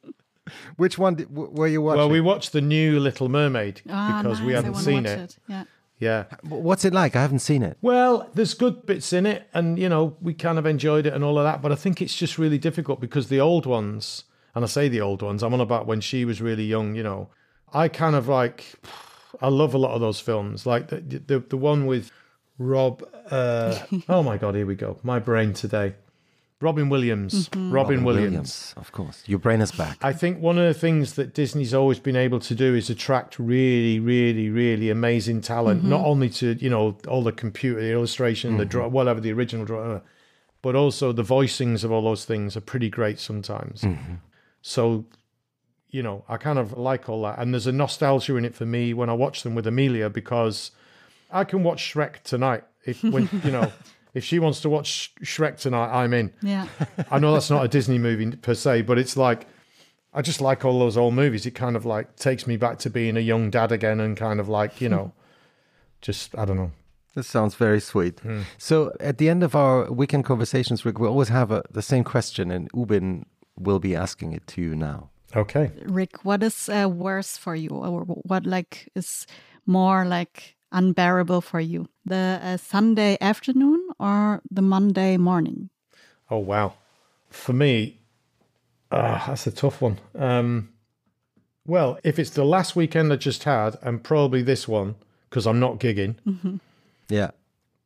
Which 0.77 0.99
one 0.99 1.15
did, 1.17 1.29
w- 1.35 1.51
were 1.53 1.67
you 1.67 1.83
watching? 1.83 1.99
Well, 1.99 2.11
we 2.11 2.21
watched 2.21 2.53
the 2.53 2.61
new 2.61 3.01
Little 3.01 3.29
Mermaid 3.29 3.83
Ah, 3.89 4.21
because 4.23 4.41
we 4.41 4.53
nice. 4.53 4.63
I 4.63 4.67
hadn't 4.67 4.75
seen 4.83 5.05
watch 5.05 5.13
it. 5.13 5.37
Yeah. 5.49 5.65
Yeah. 6.01 6.25
What's 6.49 6.85
it 6.85 6.93
like? 6.93 7.17
I 7.17 7.23
haven't 7.23 7.41
seen 7.41 7.63
it. 7.63 7.77
Well, 7.83 8.31
there's 8.35 8.55
good 8.55 8.87
bits 8.87 9.13
in 9.13 9.27
it, 9.27 9.49
and 9.53 9.79
you 9.79 9.89
know 9.89 10.17
we 10.21 10.33
kind 10.35 10.59
of 10.59 10.65
enjoyed 10.67 11.07
it 11.07 11.13
and 11.13 11.25
all 11.25 11.39
of 11.39 11.45
that. 11.45 11.61
But 11.61 11.73
I 11.73 11.75
think 11.75 12.01
it's 12.01 12.15
just 12.17 12.39
really 12.39 12.59
difficult 12.59 13.01
because 13.01 13.29
the 13.29 13.41
old 13.41 13.67
ones, 13.67 14.25
and 14.55 14.65
I 14.65 14.69
say 14.69 14.89
the 14.89 15.01
old 15.01 15.23
ones, 15.23 15.43
I'm 15.43 15.53
on 15.55 15.61
about 15.61 15.87
when 15.87 16.01
she 16.01 16.25
was 16.25 16.41
really 16.41 16.65
young. 16.65 16.95
You 16.95 17.03
know, 17.03 17.31
I 17.73 17.89
kind 17.89 18.15
of 18.15 18.29
like, 18.29 18.75
I 19.43 19.49
love 19.49 19.75
a 19.75 19.79
lot 19.79 19.93
of 19.93 20.01
those 20.01 20.21
films, 20.21 20.67
like 20.67 20.89
the 20.89 21.01
the, 21.01 21.41
the 21.41 21.57
one 21.57 21.87
with 21.87 22.13
Rob. 22.59 23.03
Uh, 23.29 23.77
oh 24.09 24.23
my 24.23 24.39
God, 24.39 24.55
here 24.55 24.67
we 24.67 24.77
go. 24.77 24.99
My 25.03 25.19
brain 25.19 25.53
today. 25.53 25.95
Robin 26.61 26.89
Williams. 26.89 27.49
Mm-hmm. 27.51 27.71
Robin, 27.71 28.05
Williams. 28.05 28.75
Of 28.77 28.91
course. 28.91 29.23
Your 29.27 29.39
brain 29.39 29.61
is 29.61 29.71
back. 29.71 29.99
I 30.03 30.13
think 30.13 30.41
one 30.41 30.59
of 30.59 30.65
the 30.65 30.79
things 30.79 31.15
that 31.15 31.33
Disney's 31.33 31.73
always 31.73 32.01
been 32.01 32.17
able 32.17 32.41
to 32.41 32.55
do 32.55 32.75
is 32.75 32.91
attract 32.91 33.39
really, 33.39 34.01
really, 34.01 34.51
really 34.51 34.91
amazing 34.91 35.41
talent. 35.41 35.85
Not 35.85 35.99
mm-hmm. 35.99 36.07
only 36.07 36.31
to 36.31 36.55
you 36.55 36.69
know 36.69 36.97
all 37.07 37.23
the 37.23 37.33
computer 37.33 37.81
the 37.81 37.93
illustration, 37.93 38.57
the 38.57 38.65
draw, 38.65 38.87
mm-hmm. 38.87 38.95
whatever 38.95 39.21
the 39.21 39.33
original 39.33 39.65
draw, 39.65 39.97
uh, 39.97 40.01
but 40.61 40.75
also 40.75 41.13
the 41.13 41.23
voicings 41.23 41.85
of 41.85 41.93
all 41.93 42.03
those 42.03 42.25
things 42.25 42.57
are 42.57 42.61
pretty 42.61 42.91
great 42.91 43.21
sometimes. 43.21 43.85
So, 44.61 45.07
you 45.91 46.03
know, 46.03 46.25
I 46.29 46.37
kind 46.39 46.59
of 46.59 46.77
like 46.77 47.09
all 47.09 47.23
that, 47.23 47.39
and 47.39 47.55
there's 47.55 47.69
a 47.69 47.73
nostalgia 47.73 48.35
in 48.35 48.45
it 48.45 48.57
for 48.57 48.67
me 48.67 48.93
when 48.93 49.09
I 49.09 49.13
watch 49.13 49.45
them 49.45 49.55
with 49.55 49.67
Amelia 49.69 50.11
because 50.11 50.73
I 51.31 51.45
can 51.45 51.63
watch 51.63 51.95
Shrek 51.95 52.25
tonight 52.25 52.65
if 52.85 53.05
when 53.05 53.29
you 53.45 53.53
know. 53.53 53.71
If 54.15 54.25
she 54.25 54.39
wants 54.39 54.61
to 54.63 54.69
watch 54.69 55.13
Shrek 55.23 55.59
tonight, 55.59 55.91
I'm 55.93 56.15
in. 56.15 56.33
Yeah. 56.43 56.67
I 57.11 57.19
know 57.19 57.33
that's 57.33 57.51
not 57.51 57.65
a 57.65 57.69
Disney 57.69 57.99
movie 57.99 58.31
per 58.37 58.55
se, 58.55 58.83
but 58.83 58.99
it's 58.99 59.17
like 59.17 59.47
I 60.13 60.23
just 60.23 60.41
like 60.41 60.65
all 60.65 60.79
those 60.79 60.97
old 60.97 61.15
movies. 61.15 61.47
It 61.47 61.53
kind 61.53 61.77
of 61.77 61.85
like 61.85 62.17
takes 62.17 62.47
me 62.47 62.57
back 62.57 62.79
to 62.81 62.91
being 62.91 63.17
a 63.17 63.21
young 63.21 63.51
dad 63.51 63.73
again 63.73 64.01
and 64.01 64.17
kind 64.17 64.41
of 64.41 64.49
like, 64.49 64.81
you 64.81 64.89
know, 64.89 65.13
just, 66.01 66.37
I 66.37 66.45
don't 66.45 66.57
know. 66.57 66.73
This 67.15 67.27
sounds 67.27 67.55
very 67.57 67.81
sweet. 67.81 68.21
So 68.59 68.93
at 69.01 69.19
the 69.19 69.29
end 69.29 69.43
of 69.43 69.57
our 69.57 69.91
weekend 69.91 70.25
conversations, 70.25 70.85
Rick, 70.85 71.01
we 71.01 71.09
always 71.09 71.29
have 71.29 71.51
a, 71.51 71.65
the 71.69 71.83
same 71.83 72.05
question, 72.05 72.51
and 72.53 72.71
Ubin 72.73 73.25
will 73.59 73.81
be 73.81 73.97
asking 73.97 74.35
it 74.35 74.47
to 74.49 74.63
you 74.63 74.77
now. 74.77 75.11
Okay. 75.35 75.73
Rick, 75.85 76.25
what 76.25 76.45
is 76.45 76.69
uh, 76.69 76.89
worse 76.89 77.37
for 77.37 77.57
you, 77.57 77.71
or 77.71 78.03
what 78.03 78.47
like 78.47 78.89
is 78.95 79.27
more 79.67 80.05
like 80.05 80.55
unbearable 80.71 81.41
for 81.41 81.59
you, 81.59 81.89
the 82.09 82.41
uh, 82.43 82.57
Sunday 82.57 83.17
afternoon 83.21 83.89
or 83.99 84.41
the 84.51 84.63
Monday 84.63 85.17
morning? 85.17 85.71
Oh, 86.31 86.39
wow. 86.39 86.75
For 87.31 87.53
me, 87.53 88.01
uh, 88.91 89.27
that's 89.27 89.47
a 89.47 89.51
tough 89.53 89.81
one. 89.83 89.99
Um, 90.15 90.71
well, 91.67 91.99
if 92.05 92.19
it's 92.19 92.31
the 92.31 92.45
last 92.45 92.75
weekend 92.77 93.13
I 93.13 93.17
just 93.17 93.45
had 93.45 93.77
and 93.83 94.03
probably 94.03 94.43
this 94.43 94.67
one, 94.67 94.95
because 95.29 95.47
I'm 95.47 95.61
not 95.61 95.79
gigging, 95.79 96.17
Yeah. 97.09 97.31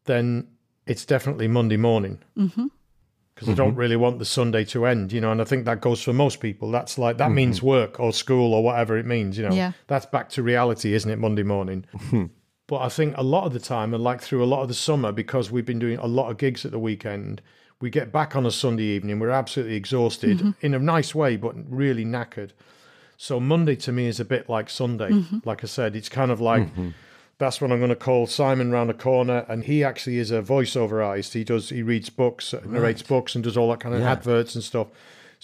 then 0.05 0.47
it's 0.87 1.05
definitely 1.05 1.49
Monday 1.49 1.77
morning. 1.77 2.19
Because 3.35 3.49
I 3.49 3.55
don't 3.55 3.75
really 3.75 3.97
want 3.97 4.19
the 4.21 4.25
Sunday 4.25 4.65
to 4.67 4.87
end, 4.87 5.11
you 5.13 5.21
know, 5.21 5.33
and 5.33 5.41
I 5.41 5.45
think 5.45 5.65
that 5.65 5.81
goes 5.81 6.03
for 6.03 6.13
most 6.13 6.39
people. 6.39 6.71
That's 6.71 6.99
like, 6.99 7.17
that 7.19 7.33
means 7.33 7.63
work 7.63 7.99
or 7.99 8.13
school 8.13 8.55
or 8.55 8.63
whatever 8.63 8.97
it 8.99 9.07
means, 9.07 9.37
you 9.39 9.49
know. 9.49 9.55
Yeah. 9.55 9.73
That's 9.89 10.07
back 10.07 10.29
to 10.31 10.43
reality, 10.43 10.93
isn't 10.95 11.11
it, 11.11 11.19
Monday 11.19 11.43
morning? 11.43 11.85
but 12.73 12.81
I 12.81 12.89
think 12.89 13.15
a 13.19 13.23
lot 13.23 13.45
of 13.45 13.53
the 13.53 13.61
time, 13.61 13.93
and 13.93 14.03
like 14.03 14.23
through 14.23 14.43
a 14.43 14.47
lot 14.47 14.63
of 14.63 14.69
the 14.69 14.73
summer, 14.73 15.13
because 15.13 15.51
we've 15.51 15.67
been 15.67 15.79
doing 15.79 15.99
a 15.99 16.07
lot 16.07 16.31
of 16.31 16.39
gigs 16.39 16.65
at 16.65 16.71
the 16.71 16.79
weekend, 16.79 17.43
we 17.83 17.91
get 17.91 18.11
back 18.11 18.35
on 18.35 18.47
a 18.47 18.51
Sunday 18.51 18.85
evening, 18.85 19.19
we're 19.19 19.29
absolutely 19.29 19.75
exhausted 19.75 20.39
mm-hmm. 20.39 20.51
in 20.63 20.73
a 20.73 20.79
nice 20.79 21.15
way, 21.15 21.37
but 21.37 21.55
really 21.71 22.03
knackered. 22.03 22.53
So 23.19 23.39
Monday 23.39 23.77
to 23.77 23.93
me 23.93 24.07
is 24.07 24.21
a 24.21 24.25
bit 24.25 24.49
like 24.49 24.71
Sunday. 24.71 25.11
Mm-hmm. 25.11 25.41
Like 25.45 25.63
I 25.63 25.67
said, 25.67 25.95
it's 25.95 26.09
kind 26.09 26.31
of 26.31 26.41
like 26.41 26.63
mm-hmm. 26.63 26.93
that's 27.37 27.61
when 27.61 27.73
I'm 27.73 27.79
going 27.79 27.91
to 27.91 27.95
call 27.95 28.27
Simon 28.27 28.71
round 28.71 28.89
the 28.89 28.95
corner, 28.95 29.45
and 29.51 29.65
he 29.65 29.85
actually 29.85 30.17
is 30.17 30.31
a 30.31 30.41
voiceover 30.41 31.05
artist. 31.05 31.35
He 31.35 31.45
does 31.45 31.69
he 31.69 31.83
reads 31.83 32.09
books, 32.09 32.55
narrates 32.65 33.03
books, 33.03 33.35
and 33.35 33.45
does 33.45 33.59
all 33.59 33.69
that 33.69 33.81
kind 33.81 33.95
of 33.95 34.01
Yeah. 34.01 34.13
adverts 34.13 34.55
and 34.55 34.65
stuff. 34.65 34.87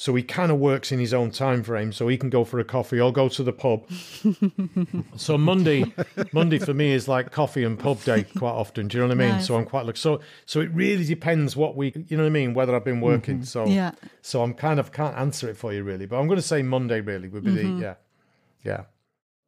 So 0.00 0.14
he 0.14 0.22
kind 0.22 0.52
of 0.52 0.58
works 0.58 0.92
in 0.92 1.00
his 1.00 1.12
own 1.12 1.32
time 1.32 1.64
frame. 1.64 1.90
So 1.92 2.06
he 2.06 2.16
can 2.16 2.30
go 2.30 2.44
for 2.44 2.60
a 2.60 2.64
coffee. 2.64 3.00
I'll 3.00 3.10
go 3.10 3.28
to 3.30 3.42
the 3.42 3.52
pub. 3.52 3.84
so 5.16 5.36
Monday, 5.36 5.92
Monday 6.30 6.60
for 6.60 6.72
me 6.72 6.92
is 6.92 7.08
like 7.08 7.32
coffee 7.32 7.64
and 7.64 7.76
pub 7.76 8.04
day 8.04 8.22
quite 8.22 8.52
often. 8.52 8.86
Do 8.86 8.96
you 8.96 9.02
know 9.02 9.08
what 9.08 9.20
I 9.20 9.26
mean? 9.26 9.36
Nice. 9.38 9.48
So 9.48 9.56
I'm 9.56 9.64
quite 9.64 9.86
like 9.86 9.96
so. 9.96 10.20
So 10.46 10.60
it 10.60 10.70
really 10.72 11.04
depends 11.04 11.56
what 11.56 11.74
we, 11.74 11.92
you 12.06 12.16
know 12.16 12.22
what 12.22 12.28
I 12.28 12.30
mean, 12.30 12.54
whether 12.54 12.76
I've 12.76 12.84
been 12.84 13.00
working. 13.00 13.38
Mm-hmm. 13.38 13.42
So 13.42 13.66
Yeah. 13.66 13.90
So 14.22 14.44
I'm 14.44 14.54
kind 14.54 14.78
of 14.78 14.92
can't 14.92 15.16
answer 15.16 15.48
it 15.48 15.56
for 15.56 15.72
you 15.72 15.82
really, 15.82 16.06
but 16.06 16.20
I'm 16.20 16.28
going 16.28 16.38
to 16.38 16.46
say 16.46 16.62
Monday 16.62 17.00
really 17.00 17.26
would 17.28 17.42
be 17.42 17.50
the 17.50 17.62
mm-hmm. 17.62 17.82
yeah, 17.82 17.94
yeah. 18.62 18.84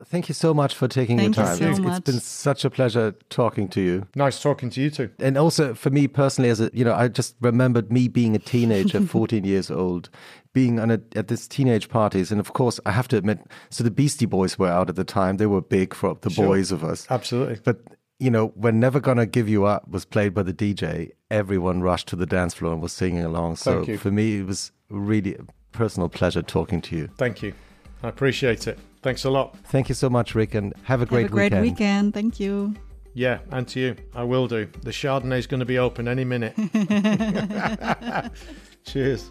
Thank 0.05 0.29
you 0.29 0.35
so 0.35 0.55
much 0.55 0.75
for 0.75 0.89
taking 0.89 1.19
Thank 1.19 1.37
your 1.37 1.45
you 1.45 1.51
time. 1.51 1.59
so 1.59 1.69
it's, 1.69 1.79
it's 1.79 1.87
much. 1.87 2.05
been 2.05 2.21
such 2.21 2.65
a 2.65 2.71
pleasure 2.71 3.15
talking 3.29 3.69
to 3.69 3.83
you. 3.83 4.07
Nice 4.15 4.41
talking 4.41 4.71
to 4.71 4.81
you 4.81 4.91
too. 4.91 5.11
And 5.19 5.37
also 5.37 5.75
for 5.75 5.91
me 5.91 6.09
personally, 6.09 6.49
as 6.49 6.59
a 6.59 6.71
you 6.73 6.85
know, 6.85 6.95
I 6.95 7.09
just 7.09 7.37
remembered 7.41 7.93
me 7.93 8.09
being 8.09 8.35
a 8.35 8.39
teenager, 8.39 9.01
14 9.07 9.45
years 9.45 9.71
old, 9.71 10.09
being 10.53 10.81
on 10.81 10.91
a, 10.91 11.01
at 11.15 11.29
this 11.29 11.47
teenage 11.47 11.89
parties, 11.89 12.31
and 12.33 12.41
of 12.41 12.53
course, 12.53 12.81
I 12.87 12.91
have 12.91 13.09
to 13.09 13.17
admit, 13.17 13.39
so 13.71 13.85
the 13.85 13.91
Beastie 13.91 14.27
Boys 14.27 14.59
were 14.59 14.69
out 14.69 14.89
at 14.89 14.97
the 14.97 15.05
time. 15.05 15.37
They 15.37 15.47
were 15.47 15.61
big 15.61 15.95
for 15.95 16.17
the 16.21 16.31
Sure. 16.31 16.47
boys 16.47 16.73
of 16.73 16.83
us. 16.85 17.07
Absolutely. 17.11 17.59
But 17.65 17.81
you 18.19 18.31
know, 18.31 18.49
when 18.49 18.79
"Never 18.81 19.01
Gonna 19.01 19.27
Give 19.27 19.49
You 19.49 19.65
Up" 19.65 19.89
was 19.89 20.05
played 20.05 20.35
by 20.35 20.43
the 20.43 20.53
DJ, 20.53 21.11
everyone 21.31 21.81
rushed 21.83 22.09
to 22.09 22.17
the 22.17 22.27
dance 22.27 22.55
floor 22.55 22.73
and 22.73 22.83
was 22.83 22.93
singing 22.93 23.25
along. 23.25 23.57
So 23.57 23.77
Thank 23.77 23.89
you. 23.89 23.99
for 23.99 24.11
me, 24.11 24.39
it 24.39 24.47
was 24.47 24.73
really 24.91 25.37
a 25.37 25.43
personal 25.73 26.09
pleasure 26.09 26.43
talking 26.43 26.81
to 26.83 26.97
you. 26.97 27.09
Thank 27.17 27.43
you. 27.43 27.55
I 28.03 28.09
appreciate 28.09 28.67
it. 28.67 28.79
Thanks 29.03 29.25
a 29.25 29.31
lot. 29.31 29.57
Thank 29.67 29.89
you 29.89 29.95
so 29.95 30.11
much, 30.11 30.35
Rick, 30.35 30.55
and 30.55 30.75
have 30.83 31.01
a 31.01 31.07
great, 31.07 31.23
Have 31.23 31.31
a 31.31 31.35
great 31.35 31.53
weekend. 31.53 31.63
weekend. 31.63 32.15
Thank 32.15 32.41
you. 32.41 32.75
Yeah, 33.15 33.39
and 33.51 33.67
to 33.69 33.81
you. 33.81 33.97
I 34.15 34.25
will 34.25 34.47
do. 34.47 34.69
The 34.83 34.91
Chardonnay's 34.91 35.47
going 35.47 35.61
to 35.61 35.67
be 35.67 35.79
open 35.79 36.07
any 36.07 36.25
minute. 36.25 36.55
Cheers. 38.85 39.31